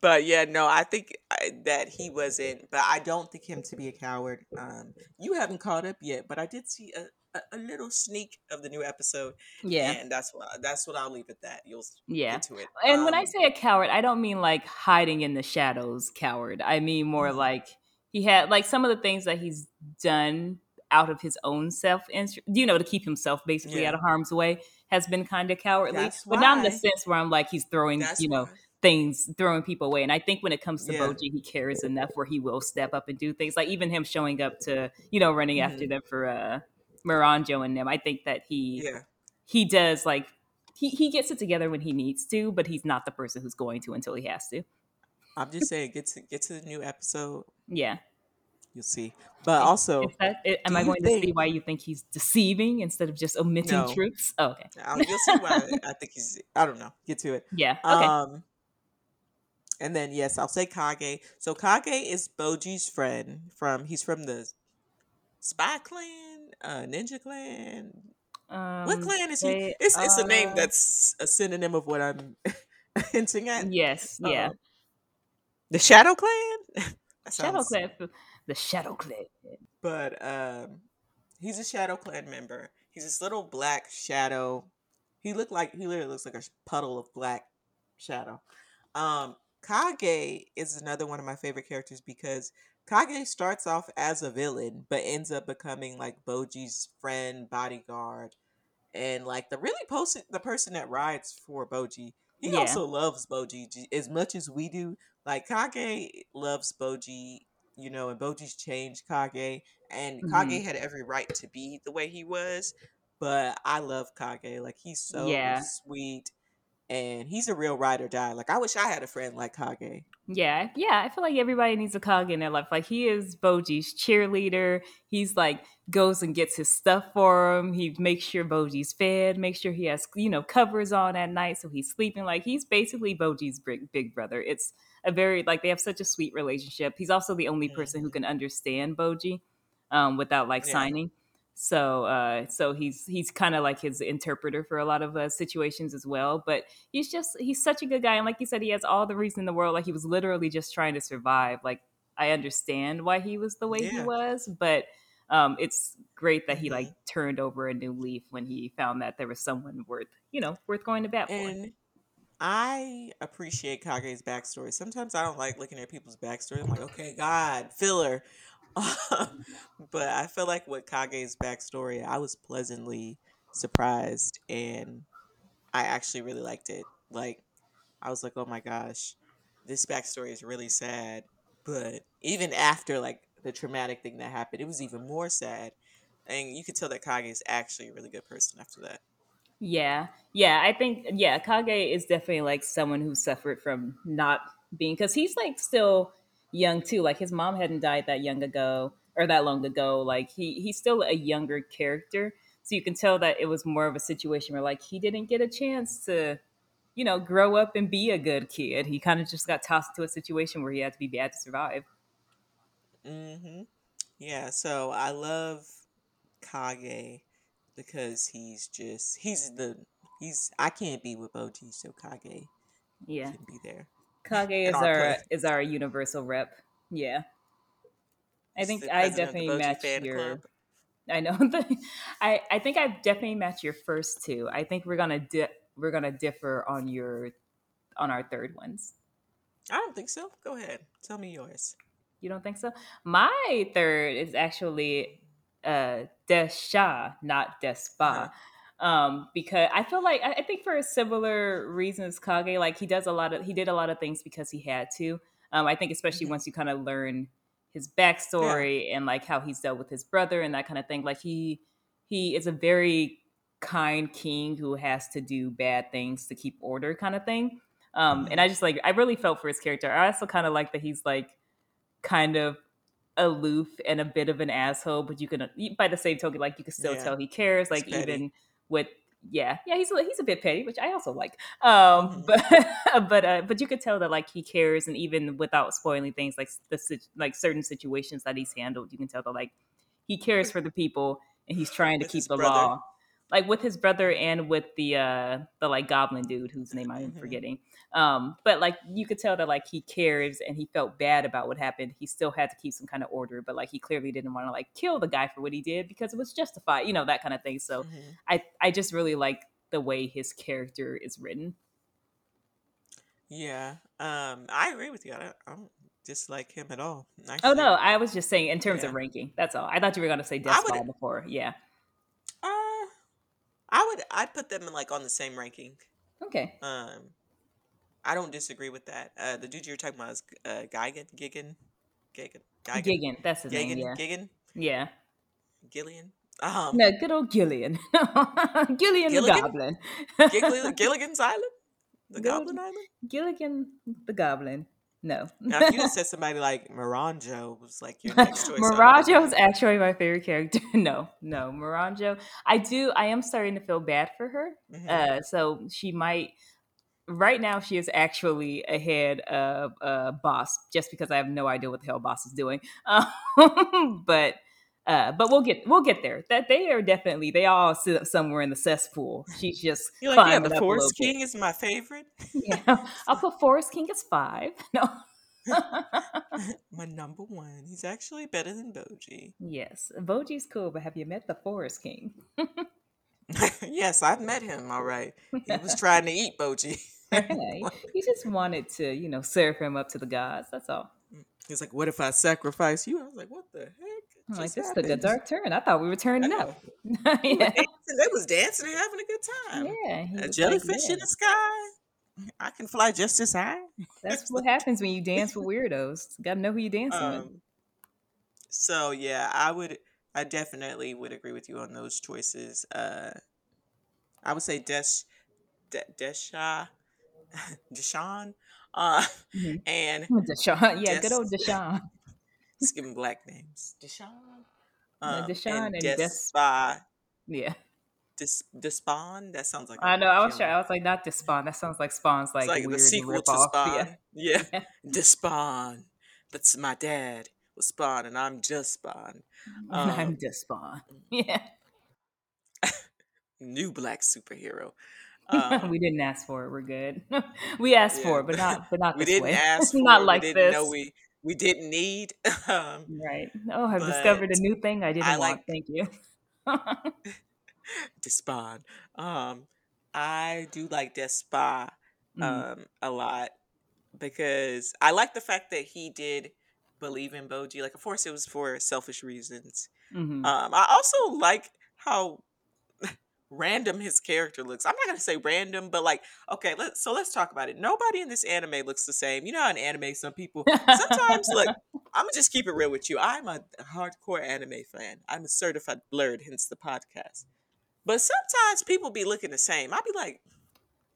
[0.02, 2.70] but yeah, no, I think I, that he wasn't.
[2.70, 4.44] But I don't think him to be a coward.
[4.56, 8.38] Um, you haven't caught up yet, but I did see a, a, a little sneak
[8.50, 9.96] of the new episode, Yeah.
[10.00, 11.62] and that's what that's what I'll leave at that.
[11.66, 12.32] You'll Yeah.
[12.32, 12.70] get to it.
[12.86, 16.10] And when I Um, say a coward, I don't mean like hiding in the shadows
[16.14, 16.62] coward.
[16.62, 17.36] I mean more mhm.
[17.36, 17.68] like
[18.12, 19.66] he had like some of the things that he's
[20.02, 20.58] done
[20.90, 24.00] out of his own self interest, you know, to keep himself basically yeah, out of
[24.00, 27.30] harm's way has been kind of cowardly, that's but not in the sense where I'm
[27.30, 28.58] like he's throwing, That's you know, why.
[28.82, 30.02] things, throwing people away.
[30.02, 30.94] And I think when it comes to Yeah.
[30.94, 33.56] Boji, he cares enough where he will step up and do things.
[33.56, 36.60] Like even him showing up to, you know, running after hmm them for uh
[37.06, 37.88] Miranjo and them.
[37.88, 39.00] I think that he Yeah.
[39.44, 40.26] he does like
[40.76, 43.54] he, he gets it together when he needs to, but he's not the person who's
[43.54, 44.62] going to until he has to.
[45.36, 47.44] I'm just saying, get to get to the new episode.
[47.68, 47.98] Yeah.
[48.74, 49.14] You'll see.
[49.44, 53.14] But also, that, am I going to see why you think he's deceiving instead of
[53.14, 54.34] just omitting No, truths?
[54.36, 54.68] Oh, okay.
[54.84, 56.40] um, you'll see why I think he's.
[56.56, 56.90] I don't know.
[57.06, 57.46] Get to it.
[57.56, 57.76] Yeah.
[57.84, 58.04] Okay.
[58.04, 58.42] Um,
[59.80, 61.20] and then yes, I'll say Kage.
[61.38, 63.84] So Kage is Boji's friend from.
[63.84, 64.50] He's from the
[65.40, 66.33] Spy Clan,
[66.64, 67.92] uh, Ninja Clan.
[68.82, 69.54] What Um, clan is he?
[69.54, 72.36] they It's it's a name that's a synonym of what I'm
[73.12, 73.72] hinting at.
[73.72, 74.50] yes, yeah.
[75.70, 76.58] The Shadow Clan.
[77.30, 77.68] Shadow sounds.
[77.68, 77.90] Clan,
[78.46, 79.26] the Shadow Clan.
[79.82, 80.80] But um,
[81.40, 82.70] he's a Shadow Clan member.
[82.92, 84.64] He's this little black shadow.
[85.22, 87.44] He looked like he literally looks like a puddle of black
[87.96, 88.40] shadow.
[88.94, 92.52] Um, Kage is another one of my favorite characters because
[92.88, 98.36] Kage starts off as a villain, but ends up becoming like Boji's friend, bodyguard,
[98.94, 102.14] and like the really post the person that rides for Boji.
[102.40, 102.54] He Yeah.
[102.54, 107.40] also loves Boji as much as we do, Like Kage loves Boji,
[107.76, 111.92] you know, and Boji's changed Kage, and hmm Kage had every right to be the
[111.92, 112.74] way he was.
[113.20, 114.60] But I love Kage.
[114.60, 116.30] Like he's so Yeah, sweet,
[116.88, 118.32] and he's a real ride or die.
[118.32, 120.04] Like I wish I had a friend like Kage.
[120.26, 122.68] Yeah, yeah, I feel like everybody needs a cog in their life.
[122.72, 124.80] Like he is Boji's cheerleader.
[125.08, 127.74] He's like goes and gets his stuff for him.
[127.74, 131.58] He makes sure Boji's fed, makes sure he has you know covers on at night
[131.58, 132.24] so he's sleeping.
[132.24, 134.40] Like he's basically Boji's big, big brother.
[134.40, 134.72] It's
[135.04, 136.94] a very like they have such a sweet relationship.
[136.96, 139.40] He's also the only person who can understand Boji
[139.90, 141.10] um, without like Yeah, signing.
[141.54, 145.28] So uh, so he's he's kind of like his interpreter for a lot of uh,
[145.28, 146.42] situations as well.
[146.44, 149.06] But he's just he's such a good guy and like you said he has all
[149.06, 151.80] the reason in the world like he was literally just trying to survive like
[152.16, 154.84] i understand why he was the way he was but
[155.30, 159.02] um it's great that he like hmm turned over a new leaf when he found
[159.02, 161.52] that there was someone worth you know worth going to bat for
[162.40, 164.72] I appreciate Kage's backstory.
[164.72, 166.60] Sometimes I don't like looking at people's backstory.
[166.62, 168.22] I'm like, okay, God, filler.
[169.90, 173.18] but I feel like with Kage's backstory, I was pleasantly
[173.52, 175.02] surprised and
[175.72, 176.84] I actually really liked it.
[177.10, 177.40] Like,
[178.02, 179.14] I was like, oh my gosh,
[179.66, 181.24] this backstory is really sad.
[181.64, 185.72] But even after like the traumatic thing that happened, it was even more sad.
[186.26, 189.00] And you could tell that Kage is actually a really good person after that.
[189.60, 194.40] Yeah, yeah, I think yeah, Kage is definitely like someone who suffered from not
[194.76, 196.12] being because he's like still
[196.54, 197.02] young too.
[197.02, 200.00] Like his mom hadn't died that young ago or that long ago.
[200.02, 203.86] Like he he's still a younger character, so you can tell that it was more
[203.86, 206.38] of a situation where like he didn't get a chance to
[206.94, 208.86] you know grow up and be a good kid.
[208.86, 211.32] He kind of just got tossed into a situation where he had to be bad
[211.32, 211.84] to survive.
[213.06, 213.62] Mm-hmm.
[214.18, 215.66] Yeah, so I love
[216.42, 217.22] Kage
[217.76, 219.84] because he's just he's the
[220.20, 222.48] he's I can't be with Boji, so Kage
[223.06, 223.88] Yeah, can be there
[224.28, 226.60] Kage is our our is our universal rep.
[226.90, 227.22] Yeah,
[228.56, 230.38] I think I president of the definitely match your club.
[231.10, 231.38] I know.
[232.20, 234.48] I I think I definitely match your first two.
[234.50, 237.30] I think we're gonna di- we're gonna differ on your
[237.96, 238.94] on our third ones.
[239.70, 240.30] I don't think so.
[240.42, 241.76] Go ahead, tell me yours.
[242.20, 242.70] You don't think so?
[243.04, 245.20] My third is actually
[245.64, 248.28] uh Desha, not Uh huh.
[248.80, 253.06] Um, because I feel like I, think for a similar reasons, Kage, like he does
[253.06, 255.20] a lot of he did a lot of things because he had to.
[255.52, 257.28] Um, I think especially hmm once you kind of learn
[257.72, 257.88] his
[258.38, 258.54] Yeah.
[258.56, 261.02] backstory and like how he's dealt with his brother and that kind of thing.
[261.02, 261.60] Like he
[262.08, 263.18] he is a very
[263.60, 267.60] kind king who has to do bad things to keep order kind of thing.
[267.94, 269.90] Um, and hmm I just like I really felt for his character.
[269.90, 271.30] I also kind of like that he's like
[272.02, 272.56] kind of
[273.16, 276.58] aloof and a bit of an asshole, but you can by the same token, like
[276.58, 276.96] you can still Yeah.
[276.96, 277.70] tell he cares.
[277.70, 278.32] Like even
[278.74, 278.88] with
[279.30, 281.38] yeah, yeah, he's a, he's a bit petty, which I also like.
[281.62, 282.44] Um, hmm but
[283.08, 286.36] but uh, but you could tell that like he cares, and even without spoiling things,
[286.36, 286.78] like the
[287.16, 289.52] like certain situations that he's handled, you can tell that like
[290.06, 292.68] he cares for the people and he's trying to keep the brother.
[292.68, 292.82] law
[293.30, 297.12] like with his brother and with the uh the like goblin dude whose name i'm
[297.12, 297.58] hmm forgetting
[297.94, 301.46] um but like you could tell that like he cares and he felt bad about
[301.48, 304.10] what happened he still had to keep some kind of order but like he clearly
[304.12, 306.86] didn't want to like kill the guy for what he did because it was justified
[306.86, 307.90] you know that kind of thing so hmm
[308.28, 311.54] i i just really like the way his character is written
[313.30, 313.76] Yeah.
[313.98, 315.12] Um, I agree with you.
[315.14, 315.70] I don't, I don't
[316.04, 317.06] dislike him at all.
[317.44, 320.02] oh no i was just saying in terms of ranking that's all i thought you
[320.02, 321.54] were going to say death ball before yeah
[322.42, 322.86] Uh,
[323.70, 324.04] I would.
[324.10, 325.76] I'd put them in like on the same ranking.
[326.22, 327.08] okay Um,
[328.04, 329.12] I don't disagree with that.
[329.18, 331.54] Uh, the dude you're talking about is uh, Gigan, Gigan,
[332.16, 334.88] Gigan, Gigan, gigan that's his name Gigan, yeah Gigan, yeah
[335.70, 336.12] Gillian.
[336.42, 337.78] Um, No, good old Gillian.
[338.76, 339.78] Gillian the Goblin.
[340.30, 341.42] Gilligan, Gilligan's Island,
[342.10, 342.76] the Goblin Island.
[343.08, 343.66] Gilligan
[344.06, 344.66] the Goblin.
[345.02, 345.26] No.
[345.40, 348.78] Now, if you just said somebody like Miranjo was like your next choice, I would
[348.78, 350.60] have been Mirajo is actually my favorite character.
[350.72, 352.18] No, no, Miranjo.
[352.46, 352.90] I do.
[352.96, 354.50] I am starting to feel bad for her.
[354.72, 356.30] mm-hmm, Uh, so she might.
[357.06, 361.70] Right now, she is actually ahead of uh, Bosse, just because I have no idea
[361.70, 362.60] what the hell Bosse is doing.
[362.86, 364.34] Um, but
[364.86, 366.24] uh, but we'll get we'll get there.
[366.28, 369.24] That they are definitely they all sit up somewhere in the cesspool.
[369.38, 371.06] She's just you're like, yeah, the climbing up a little Forest bit.
[371.06, 372.76] King is my favorite, Yeah,
[373.08, 374.50] I'll put Forest King as five.
[374.74, 374.82] No.
[376.72, 377.64] my number one.
[377.66, 379.32] He's actually better than Boji.
[379.38, 382.12] yes, Boji's cool, but have you met the Forest King?
[383.62, 384.70] yes, I've met him.
[384.70, 386.78] All right, he was trying to eat Boji.
[387.92, 390.48] He just wanted to, you know, serve him up to the gods.
[390.50, 390.90] That's all.
[391.48, 394.54] He's like, "What if I sacrifice you?" I was like, "What the heck I'm like,
[394.54, 395.52] this took a dark turn.
[395.52, 396.62] I thought we were turning up.
[396.84, 397.18] know.
[397.22, 397.50] We were yeah.
[397.50, 399.66] They was dancing and having a good time.
[399.66, 399.96] Yeah.
[399.96, 401.70] A was like, jellyfish in the sky.
[402.40, 403.60] I can fly just as high.
[404.02, 406.20] That's what happens when you dance with weirdos.
[406.22, 407.20] Got to know who you dancing with.
[407.20, 407.40] um,
[408.48, 409.78] so yeah, I would,
[410.14, 412.64] I definitely would agree with you on those choices.
[412.74, 413.10] Uh,
[414.22, 415.02] I would say Desh,
[415.70, 416.68] De- Desha,
[417.74, 418.34] Deshaun,
[418.74, 419.62] uh, Mhm.
[419.66, 421.80] and Deshaun, yeah, good old Deshaun.
[422.60, 423.76] let's give him black names.
[423.82, 424.44] Deshaun,
[425.02, 426.08] um, Deshaun and and Des.
[427.26, 427.54] Yeah,
[428.18, 429.32] Des, Despawn.
[429.32, 430.06] That sounds like I know.
[430.06, 430.52] I was trying.
[430.52, 431.44] I was like, not Despawn.
[431.46, 433.96] That sounds like Spawn's It's like like the weird sequel to Spawn.
[434.12, 434.60] Yeah, yeah.
[434.86, 435.84] Despawn.
[436.30, 439.22] That's my dad was Spawn, and I'm just Spawn.
[439.70, 440.82] And I'm Um, Despawn.
[441.10, 441.40] Yeah,
[443.40, 444.72] new black superhero.
[445.68, 446.50] We Um, didn't ask for it.
[446.50, 447.02] We're good.
[447.58, 449.42] we asked yeah, for it, but not, but not we this didn't way.
[449.58, 450.08] ask for not it.
[450.10, 450.68] We like didn't know this.
[450.68, 452.14] we we didn't need.
[452.48, 453.28] Um, Right.
[453.52, 455.42] Oh, I've discovered a new thing I I didn't like want.
[455.48, 455.86] Thank you.
[458.02, 458.64] Despond.
[458.96, 459.46] Um,
[459.94, 461.70] I do like Despa
[462.16, 463.30] Mhm, um a lot
[463.98, 466.30] because I like the fact that he did
[466.80, 467.62] believe in Boji.
[467.62, 469.68] Like, of course, it was for selfish reasons.
[469.90, 470.24] mhm.
[470.24, 472.22] Um, I also like how
[473.30, 474.66] random his character looks.
[474.66, 477.58] I'm not gonna say random, but like, okay, let's so let's talk about it.
[477.58, 479.26] Nobody in this anime looks the same.
[479.26, 481.48] You know how in anime some people sometimes look
[481.94, 482.98] I'm gonna just keep it real with you.
[482.98, 484.98] I'm a hardcore anime fan.
[485.08, 487.24] I'm a certified blerd, hence the podcast.
[487.86, 489.72] But sometimes people be looking the same.
[489.72, 490.20] I'll be like,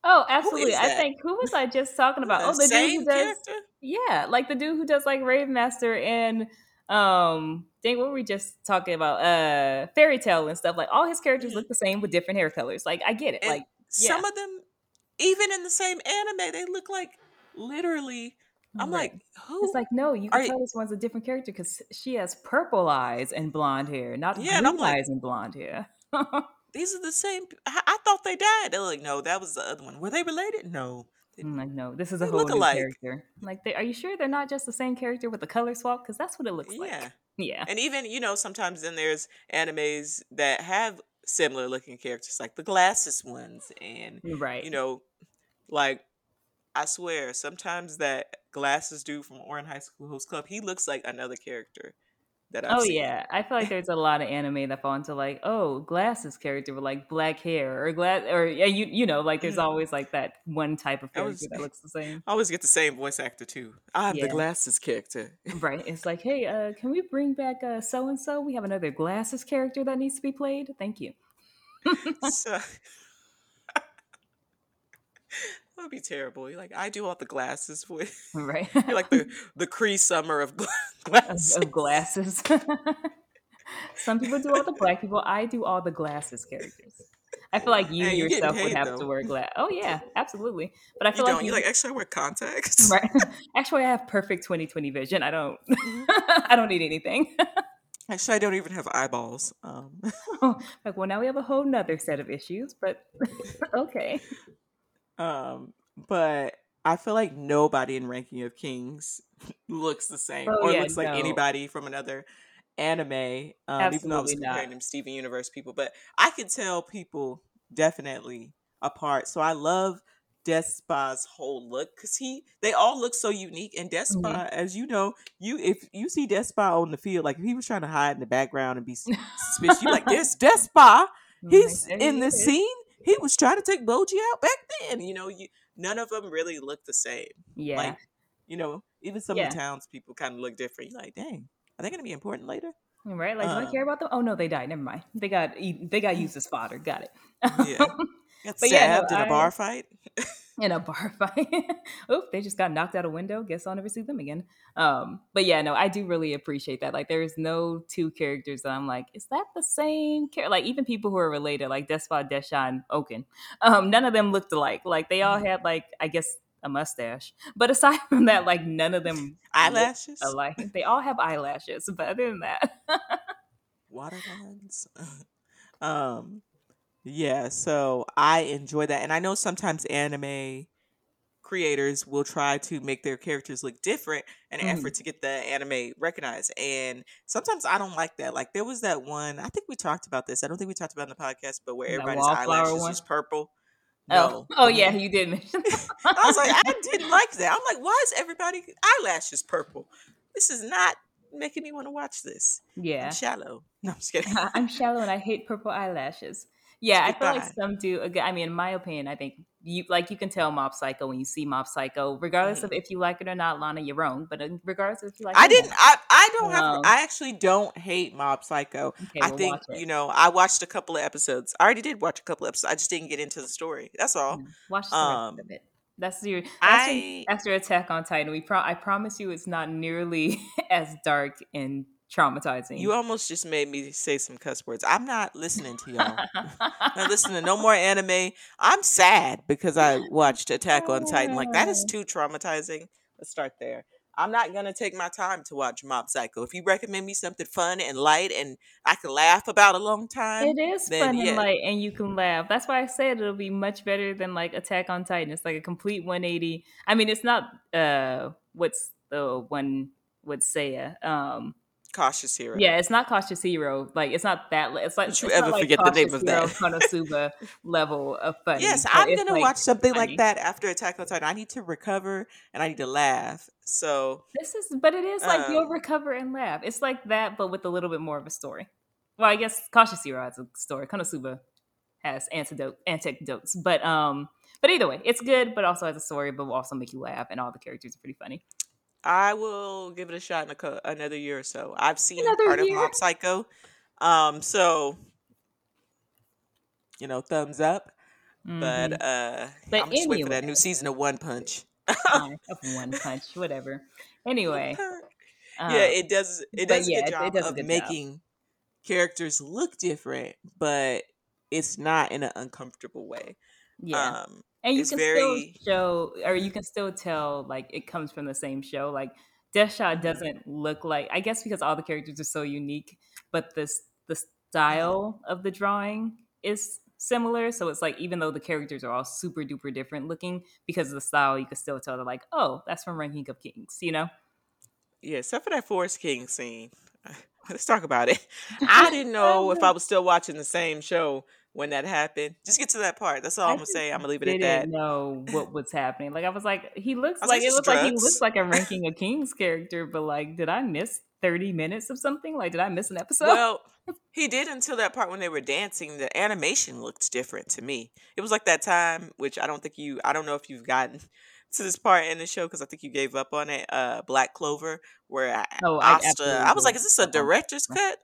[0.04, 0.74] Oh, absolutely.
[0.74, 2.42] I think who was I just talking about?
[2.44, 3.52] Oh, the dude who does character?
[3.80, 6.46] yeah, like the dude who does like Rave Master and
[6.88, 9.20] um dang, what were we just talking about?
[9.22, 10.76] Uh Fairy Tail and stuff.
[10.76, 11.56] Like all his characters Mhm.
[11.56, 12.84] look the same with different hair colors.
[12.86, 13.42] Like I get it.
[13.42, 13.64] And Like
[13.98, 14.60] yeah, some of them,
[15.18, 17.10] even in the same anime, they look like
[17.54, 18.36] literally.
[18.78, 19.10] I'm right.
[19.12, 19.64] like, who?
[19.64, 22.88] It's like no, you can tell this one's a different character because she has purple
[22.88, 25.88] eyes and blonde hair, not Yeah, and blue like, eyes and blonde hair.
[26.74, 27.44] these are the same.
[27.66, 28.68] I thought they died.
[28.70, 30.00] They're like, no, that was the other one.
[30.00, 30.70] Were they related?
[30.70, 31.06] No,
[31.38, 33.24] Mm, I'm like, no, this is a they whole new character.
[33.40, 36.02] Like, they, are you sure they're not just the same character with the color swap?
[36.02, 36.80] Because that's what it looks Yeah.
[36.80, 36.90] like.
[36.90, 37.64] Yeah, yeah.
[37.68, 42.62] And even, you know, sometimes then there's animes that have similar looking characters, like the
[42.62, 43.70] glasses ones.
[43.80, 44.64] And, mm, Right.
[44.64, 45.02] you know,
[45.68, 46.00] like,
[46.74, 51.02] I swear, sometimes that glasses dude from Ouran High School Host Club, he looks like
[51.04, 51.94] another character
[52.50, 52.94] that I've Oh seen.
[52.94, 56.36] yeah, I feel like there's a lot of anime that fall into like, oh, glasses
[56.36, 59.58] character with like black hair or glass or yeah, you you know, like there's Mhm.
[59.58, 62.22] always like that one type of I character was, that looks the same.
[62.26, 63.74] I always get the same voice actor too.
[63.94, 65.38] I'm the glasses character.
[65.60, 65.82] right.
[65.86, 68.40] It's like, hey, uh, can we bring back uh so and so?
[68.40, 70.74] We have another glasses character that needs to be played.
[70.78, 71.14] Thank you.
[72.22, 72.58] so
[75.78, 76.48] that would be terrible.
[76.50, 77.86] You're like, I do all the glasses
[78.34, 78.68] right.
[78.74, 80.66] You're like the the Cree Summer of gla-
[81.06, 81.56] of, glasses.
[81.56, 82.42] of glasses.
[83.96, 85.22] Some people do all the black people.
[85.24, 86.94] I do all the glasses characters.
[87.52, 89.50] I feel like you Hey, yourself would have to wear glass.
[89.56, 90.72] Oh yeah, absolutely.
[90.98, 91.44] But I You feel like don't.
[91.44, 92.90] You you like actually I wear contacts.
[92.90, 93.10] right.
[93.56, 95.22] Actually, I have perfect 20/20 vision.
[95.22, 95.56] I don't.
[95.70, 96.04] Mhm.
[96.48, 97.36] I don't need anything.
[98.10, 99.52] Actually, I don't even have eyeballs.
[99.62, 100.00] Um,
[100.84, 102.74] like, well, now we have a whole nother set of issues.
[102.80, 103.02] But
[103.74, 104.20] okay.
[105.18, 105.72] Um,
[106.08, 109.20] but I feel like nobody in Ranking of Kings
[109.68, 112.24] looks the same Oh or yeah, looks like no, anybody from another
[112.76, 113.52] anime.
[113.66, 114.54] Um, even though I was not.
[114.54, 118.52] comparing them Steven Universe people, but I could tell people definitely
[118.82, 119.28] apart.
[119.28, 120.00] So I love
[120.44, 123.74] Despa's whole look because he they all look so unique.
[123.78, 127.38] And hmm Despa, as you know, you if you see Despa on the field, like
[127.38, 130.36] if he was trying to hide in the background and be suspicious, you like there's
[130.36, 132.66] Despa—he's there in he this scene.
[133.04, 134.58] He was trying to take Boji out back
[134.88, 135.00] then.
[135.00, 137.28] You know, you none of them really look the same.
[137.54, 137.76] Yeah.
[137.76, 137.98] Like,
[138.46, 140.90] you know, even some of the townspeople kind of look different.
[140.90, 142.72] You're like, dang, are they gonna be important later?
[143.04, 143.36] Right.
[143.36, 144.08] Like, do I Um, care about them?
[144.12, 144.68] Oh no, they died.
[144.68, 145.02] Never mind.
[145.14, 146.78] They got they got used as fodder.
[146.78, 147.10] Got it.
[147.66, 147.86] yeah.
[148.48, 149.86] Got but yeah, no, stabbed in a I bar fight.
[150.60, 151.48] in a bar fight.
[152.10, 153.42] Oop, they just got knocked out a window.
[153.44, 154.44] Guess I'll never see them again.
[154.76, 156.92] Um, but yeah, no, I do really appreciate that.
[156.92, 160.50] Like, there's no two characters that I'm like, is that the same character?
[160.50, 163.24] Like, even people who are related, like Despot, Desha, and Ouken,
[163.62, 164.82] um, none of them looked alike.
[164.84, 165.46] Like, they all Mhm.
[165.46, 166.26] had like, I guess,
[166.64, 167.34] a mustache.
[167.54, 170.72] But aside from that, like, none of them Eyelashes, alike.
[170.74, 172.72] They all have eyelashes, but other than that,
[173.88, 174.88] watermelons.
[175.80, 176.42] um,
[177.08, 177.48] yeah.
[177.48, 180.66] So I enjoy that, and I know sometimes anime
[181.42, 184.78] creators will try to make their characters look different in an Mhm.
[184.78, 186.52] effort to get the anime recognized.
[186.58, 188.34] And sometimes I don't like that.
[188.34, 190.44] Like there was that one, I think we talked about this.
[190.44, 192.72] I don't think we talked about it in the podcast, but where that everybody's eyelashes
[192.80, 192.90] one.
[192.90, 193.50] was purple.
[194.10, 194.46] Oh, No.
[194.58, 195.62] oh the yeah, you did mention.
[196.04, 197.52] I was like, I didn't like that.
[197.52, 198.62] I'm like, why is everybody
[199.00, 199.86] eyelashes purple?
[200.34, 200.96] This is not
[201.32, 202.60] making me want to watch this.
[202.76, 203.08] I'm yeah.
[203.10, 203.64] shallow.
[203.82, 204.34] No, I'm just kidding.
[204.54, 206.46] I'm shallow and I hate purple eyelashes.
[206.80, 208.00] Yeah, I feel like some do.
[208.02, 211.18] I mean, in my opinion, I think you like you can tell Mob Psycho when
[211.18, 212.64] you see Mob Psycho, regardless Mhm.
[212.64, 213.58] of if you like it or not.
[213.58, 215.70] Lana, you're wrong, but uh, regardless if you like, I it didn't.
[215.70, 215.78] not.
[215.80, 216.64] I I don't have.
[216.64, 218.94] Um, I actually don't hate Mob Psycho.
[219.02, 220.08] Okay, I we'll think you know.
[220.08, 221.52] I watched a couple of episodes.
[221.58, 222.70] I already did watch a couple of episodes.
[222.70, 223.90] I just didn't get into the story.
[223.98, 224.38] That's all.
[224.38, 225.62] Mm, Watch the Um, rest of it.
[225.98, 226.42] That's your.
[226.42, 228.30] That's your, I after Attack on Titan.
[228.30, 232.78] We pro- I promise you, it's not nearly as dark and traumatizing.
[232.78, 234.84] you almost just made me say some cuss words.
[234.86, 236.16] I'm not listening to y'all.
[236.34, 238.32] I'm not listening to no more anime.
[238.58, 241.36] I'm sad because I watched Attack on Titan.
[241.36, 242.86] Like that is too traumatizing.
[243.18, 243.84] Let's start there.
[244.16, 246.42] I'm not gonna take my time to watch Mob Psycho.
[246.42, 250.08] If you recommend me something fun and light and I can laugh about a long
[250.08, 251.28] time, It is then fun yeah.
[251.28, 252.48] and light, and you can laugh.
[252.48, 255.32] That's why I said it'll be much better than like Attack on Titan.
[255.32, 256.64] It's like a complete 180.
[256.88, 259.90] I mean, it's not uh what's the one
[260.24, 260.96] with Seiya.
[261.04, 261.54] Um
[261.92, 262.56] cautious hero.
[262.58, 263.90] yeah, it's not Cautious Hero.
[263.94, 264.74] Like it's not that.
[264.76, 266.44] It's like Don't you ever like forget the name of that.
[266.48, 267.30] Konosuba
[267.64, 268.62] level of funny.
[268.62, 270.08] Yes, I'm gonna like, watch something funny.
[270.12, 271.28] like that after Attack on Titan.
[271.28, 273.48] I need to recover and I need to laugh.
[273.64, 276.60] So This is, but it is like you'll Um, recover and laugh.
[276.64, 278.66] It's like that, but with a little bit more of a story.
[279.18, 280.86] Well, I guess Cautious Hero has a story.
[280.86, 281.40] Konosuba
[282.02, 284.28] has antidote anecdotes, but um,
[284.60, 287.00] but either way, it's good, but also has a story, but will also make you
[287.00, 288.42] laugh, and all the characters are pretty funny.
[289.04, 291.74] I will give it a shot in a co- another year or so.
[291.76, 292.76] I've seen Another part of year?
[292.76, 293.46] Mob Psycho,
[294.00, 294.98] um, so
[296.98, 297.92] you know, thumbs up.
[298.46, 298.60] Mhm.
[298.60, 301.64] But uh, But I'm just waiting for that new season of One Punch.
[302.14, 303.80] Of one punch, whatever.
[304.26, 306.44] Anyway, yeah, um, it does.
[306.52, 307.66] It does a yeah, good it- it job does a of good job.
[307.68, 308.20] making
[308.84, 311.04] characters look different, but
[311.50, 313.36] it's not in an uncomfortable way.
[313.80, 314.22] yeah.
[314.22, 317.86] Um, and you it's can very- still show or you can still tell like it
[317.86, 319.10] comes from the same show like
[319.54, 320.06] death shot mm-hmm.
[320.06, 322.98] doesn't look like i guess because all the characters are so unique
[323.32, 324.22] but this the mm-hmm.
[324.50, 329.04] style of the drawing is similar so it's like even though the characters are all
[329.04, 332.62] super duper different looking because of the style you can still tell they're like oh
[332.66, 334.08] that's from ranking of kings you know
[335.02, 336.70] Yeah, except for that Forest King scene.
[337.50, 338.26] Let's talk about it.
[338.68, 342.36] I didn't know if I was still watching the same show when that happened.
[342.46, 343.22] Just get to that part.
[343.22, 343.90] That's all I I'm gonna say.
[343.92, 344.56] I'm gonna leave it at that.
[344.58, 347.46] I didn't know what was happening like i was like he looks like like, it
[347.46, 350.62] "Just looks like he looks like a ranking of kings character but like did i
[350.62, 353.60] miss 30 minutes of something like did i miss an episode Well,
[354.12, 355.96] he did until that part when they were dancing.
[355.98, 357.90] The animation looked different to me.
[358.16, 359.98] It was like that time, which I don't think you.
[360.04, 360.98] I don't know if you've gotten
[361.54, 363.64] to this part in the show because I think you gave up on it.
[363.70, 366.08] Uh, Black Clover, where I- Oh, I Asta.
[366.08, 367.98] absolutely I was like, is this a up on Black director's cut?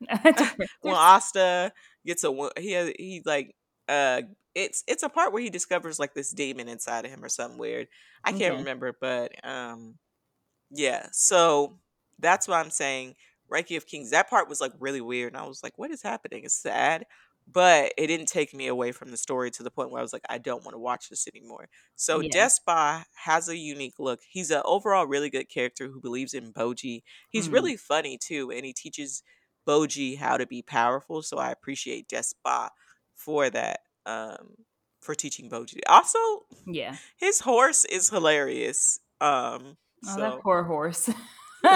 [0.82, 1.72] when Asta
[2.08, 3.56] gets a he has, he like
[3.88, 4.22] uh
[4.54, 7.58] it's it's a part where he discovers like this demon inside of him or something
[7.58, 7.88] weird.
[8.24, 8.58] I can't Okay.
[8.58, 9.98] remember, but um
[10.70, 11.08] yeah.
[11.12, 11.80] So
[12.18, 13.14] that's why I'm saying
[13.48, 14.10] Ranking of Kings.
[14.10, 16.44] That part was like really weird, and I was like, what is happening?
[16.44, 17.06] It's sad.
[17.50, 20.12] But it didn't take me away from the story to the point where I was
[20.12, 21.70] like, I don't want to watch this anymore.
[21.96, 22.34] So Yeah.
[22.34, 24.20] Despa has a unique look.
[24.28, 27.02] He's an overall really good character who believes in Boji.
[27.30, 27.50] He's Mhm.
[27.50, 29.22] really funny too, and he teaches
[29.68, 31.22] Boji how to be powerful.
[31.22, 32.70] So I appreciate Despa
[33.14, 33.80] for that.
[34.06, 34.54] Um,
[35.00, 35.78] for teaching Boji.
[35.88, 36.18] Also,
[36.66, 39.00] yeah his horse is hilarious.
[39.20, 39.76] Um,
[40.06, 41.08] oh so that poor horse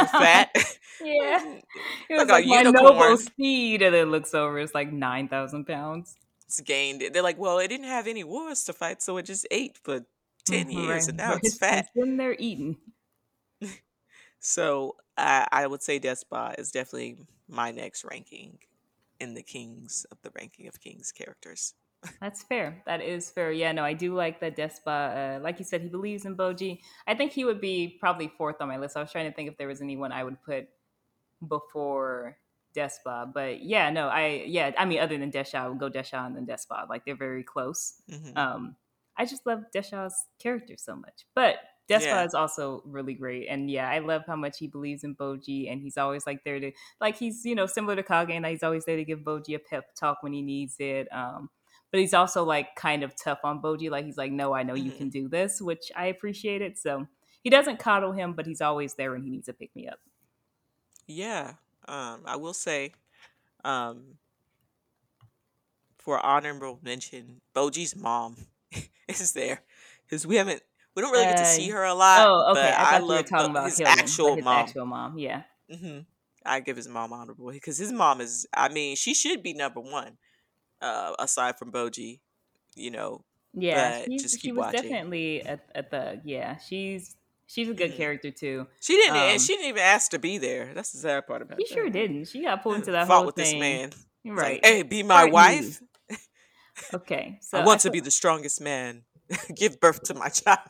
[0.08, 0.50] fat.
[1.00, 1.56] yeah
[2.10, 5.64] it Like was a like, my noble steed and it looks over it's like 9000
[5.66, 7.02] pounds it's gained.
[7.12, 10.00] They're like, well, it didn't have any wars to fight, so it just ate for
[10.44, 11.08] 10 Mhm, years, right.
[11.08, 11.86] and now it's fat.
[11.94, 12.76] When they're eating
[14.40, 18.58] So I I would say Despa is definitely my next ranking
[19.20, 21.74] in the kings of the ranking of kings characters.
[22.20, 22.82] That's fair.
[22.86, 23.52] That is fair.
[23.52, 25.36] Yeah, no, I do like that Despa.
[25.36, 26.80] Uh, like you said, he believes in Boji.
[27.06, 28.96] I think he would be probably fourth on my list.
[28.96, 30.68] I was trying to think if there was anyone I would put
[31.46, 32.38] before
[32.74, 36.26] Despa, but yeah, no, I yeah, I mean, other than Desha, I would go Desha
[36.26, 36.88] and then Despa.
[36.88, 38.00] Like they're very close.
[38.10, 38.36] Mhm.
[38.36, 38.76] Um,
[39.16, 41.56] I just love Desha's character so much, but
[41.88, 42.26] Despa Yeah.
[42.26, 43.46] is also really great.
[43.48, 46.60] And yeah, I love how much he believes in Boji, and he's always like there
[46.60, 49.54] to like he's you know similar to Kage, and he's always there to give Boji
[49.54, 51.12] a pep talk when he needs it.
[51.12, 51.50] Um,
[51.90, 53.90] but he's also like kind of tough on Boji.
[53.90, 54.92] Like he's like, no, I know you Mhm.
[54.92, 56.78] can do this, which I appreciate it.
[56.78, 57.06] So
[57.42, 59.98] he doesn't coddle him, but he's always there when he needs to pick me up.
[61.06, 61.54] Yeah.
[61.86, 62.92] Um, I will say,
[63.64, 64.18] um,
[65.98, 68.36] for honorable mention, Boji's mom
[69.08, 69.62] is there
[70.04, 70.62] because we haven't
[70.94, 72.26] we don't really get to see Uh, her a lot.
[72.26, 72.60] Oh, okay.
[72.62, 74.58] but I were love talking Bo- about his actual like his mom.
[74.60, 75.18] actual mom.
[75.18, 75.42] Yeah.
[75.70, 75.98] hmm
[76.44, 78.46] I give his mom honorable because his mom is.
[78.52, 80.18] I mean, she should be number one,
[80.80, 82.18] uh, aside from Boji.
[82.74, 83.24] You know,
[83.54, 84.82] Yeah, just she was watching.
[84.82, 86.20] definitely a, a thug.
[86.24, 87.14] Yeah, she's
[87.46, 87.96] she's a good Mhm.
[87.96, 88.66] character too.
[88.80, 89.16] she didn't.
[89.16, 90.72] Um, she didn't even ask to be there.
[90.74, 91.74] That's the sad part about She that.
[91.74, 92.26] sure didn't.
[92.28, 93.44] She got pulled into that Fought whole with thing.
[93.44, 93.90] this man.
[94.24, 94.60] Right.
[94.62, 95.80] Like, hey, be my Aren't wife.
[96.94, 99.02] Okay, so I I want to feel be the strongest man.
[99.54, 100.68] Give birth to my child.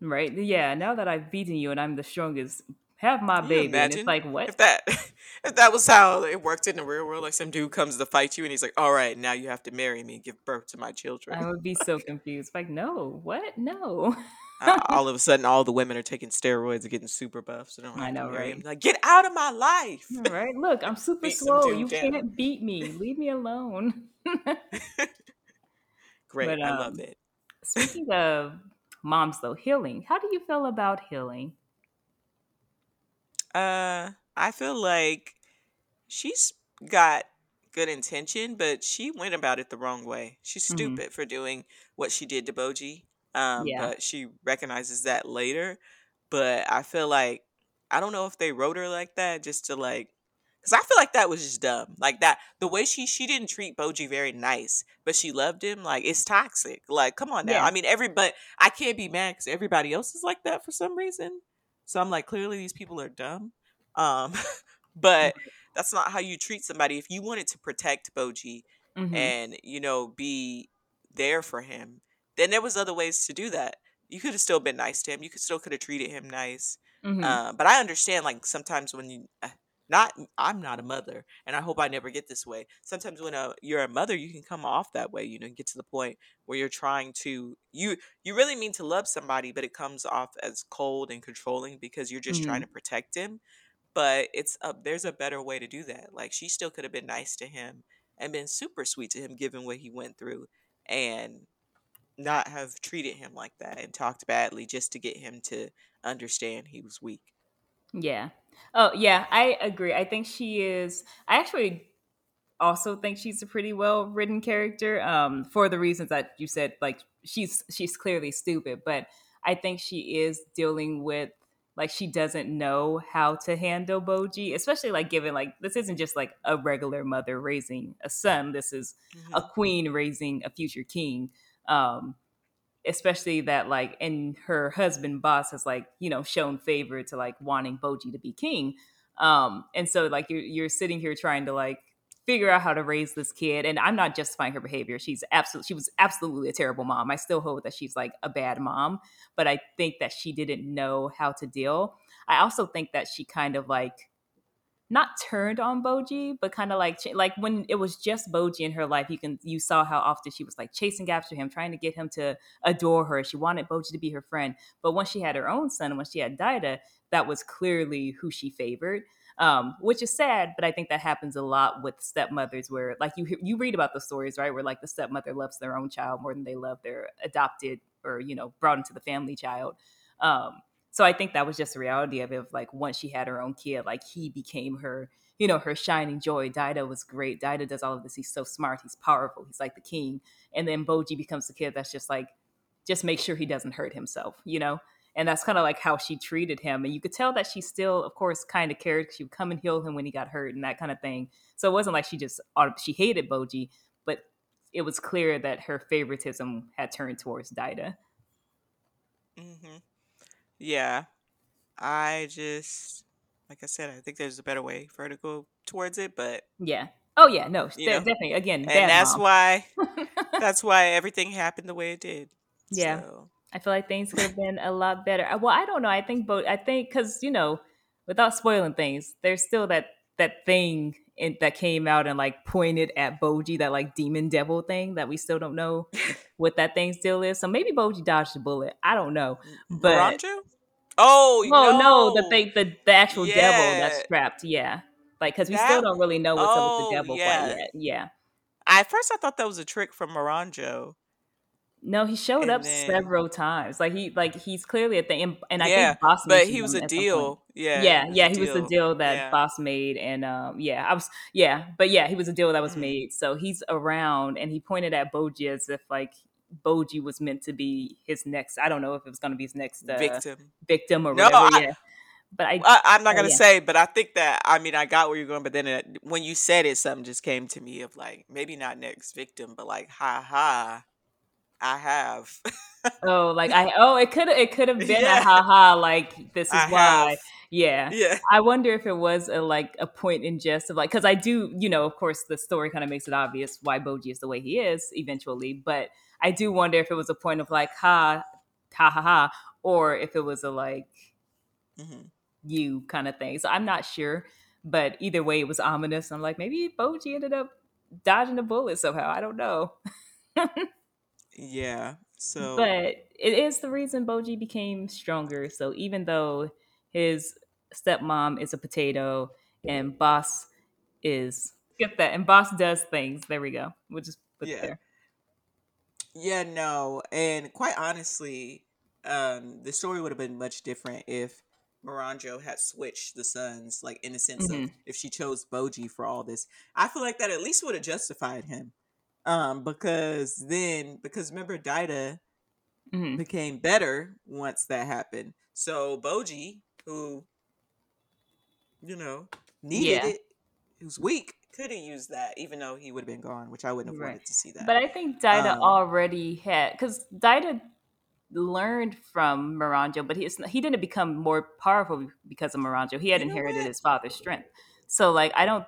[0.00, 0.32] right.
[0.32, 2.62] Yeah, now that I've beaten you and I'm the strongest,
[2.96, 3.76] have my Can baby.
[3.76, 4.48] And it's like, what?
[4.48, 4.82] if that
[5.44, 7.22] if that was how it worked in the real world?
[7.22, 9.62] Like some dude comes to fight you and he's like, "All right, now you have
[9.64, 12.52] to marry me and give birth to my children." I would be so confused.
[12.54, 13.56] Like, no, what?
[13.58, 14.16] No.
[14.60, 17.70] Uh, all of a sudden, all the women are taking steroids and getting super buff,
[17.70, 18.64] so don't I know, right?
[18.64, 20.06] Like, get out of my life!
[20.30, 20.54] right.
[20.56, 21.68] Look, I'm super slow.
[21.68, 22.12] You down.
[22.12, 22.84] can't beat me.
[22.92, 24.04] Leave me alone.
[26.28, 27.16] Great, but I love um, it.
[27.64, 28.60] Speaking of
[29.02, 30.02] moms, though, Hiling.
[30.02, 31.56] How do you feel about Hiling?
[33.54, 35.34] Uh, I feel like
[36.08, 36.54] she's
[36.88, 37.24] got
[37.72, 40.38] good intention, but she went about it the wrong way.
[40.42, 43.04] She's hmm stupid for doing what she did to Boji.
[43.34, 43.76] Um, Yeah.
[43.76, 45.78] but she recognizes that later.
[46.30, 47.44] But I feel like
[47.90, 50.13] I don't know if they wrote her like that just to like
[50.64, 51.94] because I feel like that was just dumb.
[51.98, 55.82] Like that the way she she didn't treat Boji very nice, but she loved him.
[55.82, 56.82] Like it's toxic.
[56.88, 57.62] Like come on now.
[57.62, 57.64] Yeah.
[57.64, 60.70] I mean, every but I can't be mad because everybody else is like that for
[60.72, 61.40] some reason.
[61.86, 63.52] So I'm like, clearly these people are dumb.
[63.94, 64.32] Um,
[64.96, 65.34] but
[65.74, 66.98] that's not how you treat somebody.
[66.98, 68.62] If you wanted to protect Boji
[68.96, 70.70] hmm and you know be
[71.12, 72.00] there for him,
[72.36, 73.76] then there was other ways to do that.
[74.08, 75.22] You could have still been nice to him.
[75.22, 76.78] You could still could have treated him nice.
[77.02, 79.50] hmm Uh, but I understand like sometimes when you uh,
[79.88, 82.66] not I'm not a mother, and I hope I never get this way.
[82.82, 85.24] Sometimes when a, you're a mother, you can come off that way.
[85.24, 88.84] You know, get to the point where you're trying to you you really mean to
[88.86, 92.62] love somebody, but it comes off as cold and controlling because you're just trying hmm
[92.62, 93.40] to protect him.
[93.94, 96.12] But it's a, there's a better way to do that.
[96.14, 97.84] Like she still could have been nice to him
[98.18, 100.48] and been super sweet to him, given what he went through,
[100.86, 101.46] and
[102.18, 105.70] not have treated him like that and talked badly just to get him to
[106.04, 107.33] understand he was weak.
[107.94, 108.30] Yeah.
[108.74, 109.26] Oh, yeah.
[109.30, 109.94] I agree.
[109.94, 111.04] I think she is.
[111.28, 111.88] I actually
[112.60, 116.74] also think she's a pretty well written character um for the reasons that you said
[116.80, 119.08] like she's she's clearly stupid but
[119.44, 121.30] i think she is dealing with
[121.76, 126.16] like she doesn't know how to handle boji especially like given like this isn't just
[126.16, 128.94] like a regular mother raising a son this is
[129.34, 131.30] a hmm queen raising a future king
[131.68, 132.14] um
[132.86, 137.34] especially that like and her husband boss has like you know shown favor to like
[137.40, 138.74] wanting boji to be king.
[139.18, 141.78] Um and so like you're, you're sitting here trying to like
[142.26, 144.98] figure out how to raise this kid and i'm not justifying her behavior.
[144.98, 147.10] She's absolutely she was absolutely a terrible mom.
[147.10, 148.98] I still hold that she's like a bad mom
[149.36, 151.94] but i think that she didn't know how to deal.
[152.26, 154.08] I also think that she kind of like
[154.94, 158.70] not turned on Boji, but kind of like like when it was just Boji in
[158.72, 161.72] her life, you can you saw how often she was like chasing after him, trying
[161.72, 163.24] to get him to adore her.
[163.24, 166.06] She wanted Boji to be her friend, but once she had her own son, when
[166.06, 166.78] she had Daida,
[167.10, 169.02] that was clearly who she favored.
[169.36, 173.14] Um, which is sad, but I think that happens a lot with stepmothers, where like
[173.16, 176.22] you you read about the stories, right, where like the stepmother loves their own child
[176.22, 179.74] more than they love their adopted or you know brought into the family child.
[180.20, 180.60] Um,
[180.94, 182.36] so I think that was just the reality of it.
[182.36, 185.74] Of like once she had her own kid, like he became her, you know, her
[185.74, 186.50] shining joy.
[186.50, 187.40] daida was great.
[187.40, 188.14] daida does all of this.
[188.14, 188.78] He's so smart.
[188.80, 189.44] He's powerful.
[189.44, 190.20] He's like the king.
[190.54, 192.28] And then Boji becomes the kid that's just like,
[192.86, 194.78] just make sure he doesn't hurt himself, you know?
[195.16, 196.84] And that's kind of like how she treated him.
[196.84, 199.06] And you could tell that she still, of course, kind of cared.
[199.06, 201.00] Because she would come and heal him when he got hurt and that kind of
[201.00, 201.28] thing.
[201.56, 202.40] So it wasn't like she just,
[202.80, 203.70] she hated Boji,
[204.06, 204.20] but
[204.72, 207.96] it was clear that her favoritism had turned towards Daida.
[209.36, 209.78] hmm
[210.64, 211.04] Yeah,
[211.78, 213.04] I just
[213.48, 216.16] like I said, I think there's a better way for her to go towards it,
[216.16, 216.88] but Yeah.
[217.16, 217.46] Oh, yeah.
[217.46, 218.32] No, definitely.
[218.32, 219.22] Again, and that's mom.
[219.22, 219.66] why
[220.40, 222.28] that's why everything happened the way it did.
[222.70, 223.00] yeah.
[223.00, 225.24] So, I feel like things could have been a lot better.
[225.24, 225.88] Uh, Well, I don't know.
[225.88, 227.60] I think, but I think because you know,
[228.08, 232.90] without spoiling things, there's still that that thing in, that came out and like pointed
[232.96, 235.88] at Boji, that like demon devil thing that we still don't know
[236.36, 237.38] what that thing still is.
[237.38, 238.74] So maybe Boji dodged the bullet.
[238.82, 239.38] I don't know,
[239.70, 240.38] but Miranjo?
[240.98, 244.44] Oh oh no, the thing, the the actual devil that's yeah, trapped.
[244.44, 244.80] Yeah,
[245.20, 247.44] like because we still don't really know what's up with the Oh devil quite yeah.
[247.44, 247.70] yet.
[247.74, 248.08] Yeah.
[248.66, 250.96] At first, I thought that was a trick from Miranjo,
[251.82, 253.78] No, he showed up then several times.
[253.78, 256.42] Like he like he's clearly a thing, and, and I yeah, think Boss made.
[256.42, 257.42] but he was a at deal.
[257.54, 258.68] Yeah, Yeah, he was yeah, a he was the deal.
[258.68, 259.30] deal that Yeah.
[259.30, 262.62] Boss made, and um, yeah, I was yeah, but yeah, he was a deal that
[262.62, 263.12] was hmm made.
[263.12, 266.12] So he's around, and he pointed at Boji as if like
[266.62, 268.58] Boji was meant to be his next.
[268.58, 270.52] I don't know if it was going to be his next uh, Victim.
[270.68, 271.46] victim or No, whatever.
[271.54, 271.74] I, Yeah,
[272.36, 274.74] but I I, I'm not oh gonna yeah, say, but I think that I mean
[274.74, 277.46] I got where you're going, but then it, when you said it, something just came
[277.48, 280.84] to me of like maybe not next victim, but like ha ha,
[281.60, 282.40] I have,
[283.02, 286.54] Oh, like I oh it could it could have been a ha ha like this
[286.54, 287.10] is I why.
[287.10, 287.18] have,
[287.50, 287.92] yeah.
[287.92, 288.18] Yeah.
[288.30, 291.14] I wonder if it was a like a point in jest of like because I
[291.14, 294.20] do, you know, of course the story kind of makes it obvious why Boji is
[294.20, 295.90] the way he is eventually, but
[296.24, 298.24] I do wonder if it was a point of like ha
[298.74, 300.88] ha ha ha, or if it was a like
[301.78, 302.10] hmm
[302.42, 303.38] you kind of thing.
[303.38, 304.26] So I'm not sure,
[304.64, 306.12] but either way, it was ominous.
[306.12, 307.50] I'm like maybe Boji ended up
[308.04, 309.08] dodging a bullet somehow.
[309.08, 309.74] I don't know,
[311.36, 311.96] Yeah.
[312.16, 315.48] So but it is the reason Boji became stronger.
[315.48, 316.50] So even though
[316.90, 317.34] his
[317.74, 319.30] stepmom is a potato
[319.66, 320.46] and Boss
[321.02, 323.22] is get that and Boss does things.
[323.28, 323.72] There we go.
[323.90, 324.80] We'll just put it there.
[326.14, 327.02] Yeah, no.
[327.10, 328.64] And quite honestly,
[329.04, 331.42] um, the story would have been much different if
[331.84, 335.90] Miranjo had switched the sons, like in the sense of hmm if she chose Boji
[335.90, 336.46] for all this.
[336.74, 338.72] I feel like that at least would have justified him.
[339.26, 342.20] Um, because then because remember Daida
[342.92, 345.34] hmm became better once that happened.
[345.54, 347.26] So Boji, who,
[348.80, 349.28] you know,
[349.62, 350.04] needed Yeah.
[350.04, 350.20] it,
[350.80, 353.72] who's weak, could have used that, even though he would have been gone, which I
[353.72, 354.12] wouldn't have Right.
[354.12, 354.66] wanted to see that.
[354.66, 357.60] But I think Daida Um, already had because Daida
[358.32, 362.98] learned from Miranjo, but he he didn't become more powerful because of Miranjo.
[363.00, 363.66] He had you know inherited what?
[363.66, 364.48] his father's strength.
[364.86, 365.64] So like I don't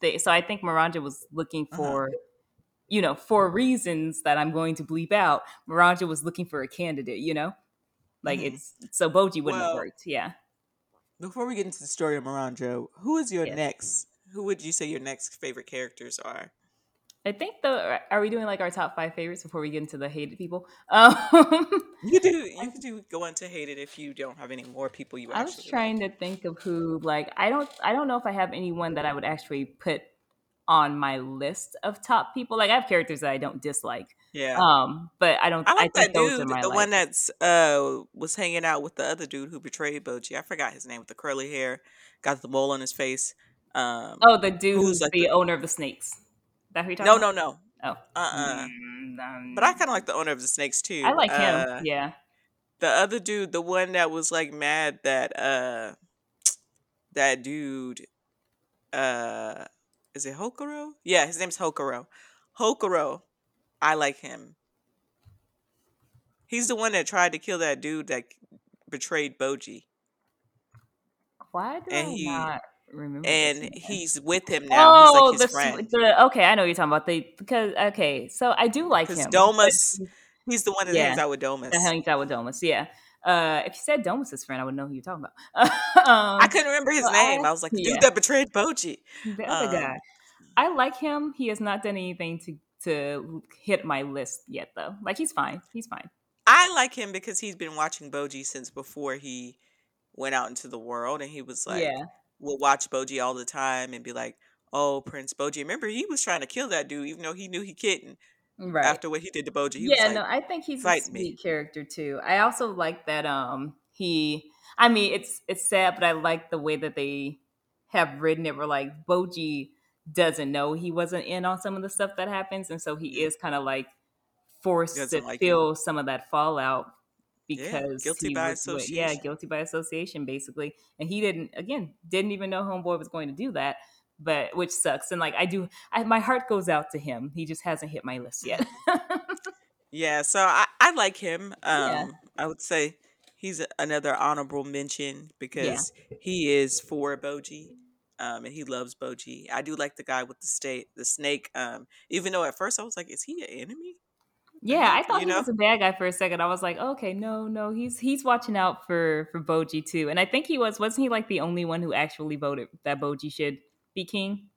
[0.00, 0.30] think so.
[0.32, 1.76] I think Miranjo was looking Uh-huh.
[1.76, 2.10] for
[2.88, 5.42] you know for reasons that I'm going to bleep out.
[5.68, 7.18] Miranjo was looking for a candidate.
[7.18, 7.52] You know,
[8.22, 10.06] like hmm it's so Boji wouldn't have worked.
[10.06, 10.32] Yeah.
[11.20, 13.56] before we get into the story of Miranjo, who is your Yes.
[13.56, 14.06] next?
[14.32, 16.52] Who would you say your next favorite characters are?
[17.24, 19.98] I think the are we doing like our top five favorites before we get into
[19.98, 20.68] the hated people?
[20.90, 21.16] Um,
[22.04, 22.28] You do.
[22.62, 25.40] You can do go into hated if you don't have any more people you actually
[25.40, 26.12] I was trying like.
[26.12, 29.04] to think of who like I don't I don't know if I have anyone that
[29.06, 30.02] I would actually put
[30.68, 32.56] on my list of top people.
[32.58, 34.16] Like I have characters that I don't dislike.
[34.32, 34.56] Yeah.
[34.60, 36.90] Um, but I don't I I like think that those dude, my the like one
[36.90, 40.38] that's uh was hanging out with the other dude who betrayed Boji.
[40.38, 41.80] I forgot his name with the curly hair,
[42.22, 43.34] got the mole on his face.
[43.76, 46.10] Um, Oh, the dude who's who's like the the owner of the snakes.
[46.72, 47.34] That who you're talking no, about?
[47.34, 47.96] no, no, Oh.
[48.16, 51.02] uh, uh Mm, But I um, kind of like the owner of the snakes too.
[51.04, 51.16] I too.
[51.16, 51.66] like him.
[51.68, 52.12] Uh, Yeah.
[52.80, 55.94] the other dude, the one that was like mad that uh
[57.12, 58.06] that dude
[58.92, 59.66] uh
[60.14, 60.94] is it Hokuro?
[61.04, 62.06] Yeah, his name's Hokuro.
[62.58, 63.22] Hokuro,
[63.82, 64.56] I like him.
[66.46, 68.24] He's the one that tried to kill that dude that
[68.88, 69.84] betrayed Boji,
[71.50, 72.62] Why do and I he not
[72.92, 75.04] remember and he's with him now.
[75.04, 77.06] He's like Oh, his the, friend the okay, I know what you're talking about.
[77.06, 80.00] The because okay, so I do like him, Domas,
[80.48, 81.72] he's- the one that hangs yeah, out with that Domas.
[81.74, 82.58] hangs out with Domas.
[82.62, 82.86] Yeah.
[83.24, 85.70] Uh, if you said Domas's friend, I would know who you're talking about.
[85.96, 87.44] I um, couldn't remember his so name.
[87.44, 88.98] I I was like dude yeah, that betrayed Boji.
[89.24, 89.98] the other Um, guy.
[90.56, 91.34] I like him.
[91.36, 94.94] He has not done anything to to hit my list yet, though.
[95.02, 95.60] Like he's fine.
[95.72, 96.08] He's fine.
[96.46, 99.58] I like him because he's been watching Boji since before he
[100.14, 102.04] went out into the world, and he was like, Yeah.
[102.38, 104.38] Will watch Boji all the time and be like,
[104.72, 107.62] "Oh, Prince Boji." Remember, he was trying to kill that dude, even though he knew
[107.62, 108.18] he couldn't.
[108.58, 108.98] Right.
[108.98, 110.92] After what he did to Boji, he was Yeah, like, no, I think he's a
[110.92, 112.20] "Fight me." sweet character too.
[112.24, 116.58] I also like that um he I mean it's it's sad, but I like the
[116.58, 117.40] way that they
[117.88, 119.70] have written it where like Boji
[120.10, 123.22] doesn't know he wasn't in on some of the stuff that happens, and so he
[123.22, 123.88] is kind of like
[124.62, 125.60] forced to like him.
[125.60, 126.92] feel some of that fallout
[127.48, 130.74] Yeah, because guilty he by was with, yeah, guilty by association basically.
[130.98, 133.76] And he didn't again, didn't even know homeboy was going to do that.
[134.18, 135.10] But which sucks.
[135.12, 137.30] And like I do I, my heart goes out to him.
[137.34, 138.66] He just hasn't hit my list yet.
[139.92, 141.54] Yeah, so I, I like him.
[141.64, 142.02] yeah.
[142.04, 142.96] Um, I would say
[143.36, 145.30] he's another honorable mention Yeah.
[145.38, 147.68] because he is for Boji,
[148.18, 149.46] um, and he loves Boji.
[149.50, 151.50] I do like the guy with the state, the snake.
[151.54, 153.96] Um, even though at first I was like, is he an enemy?
[154.62, 155.38] Yeah, I thought you he know?
[155.38, 156.40] was a bad guy for a second.
[156.40, 160.10] I was like, okay, no, no, he's he's watching out for for Boji too.
[160.10, 163.00] And I think he was wasn't he like the only one who actually voted that
[163.00, 163.58] Boji should
[163.94, 164.48] be king?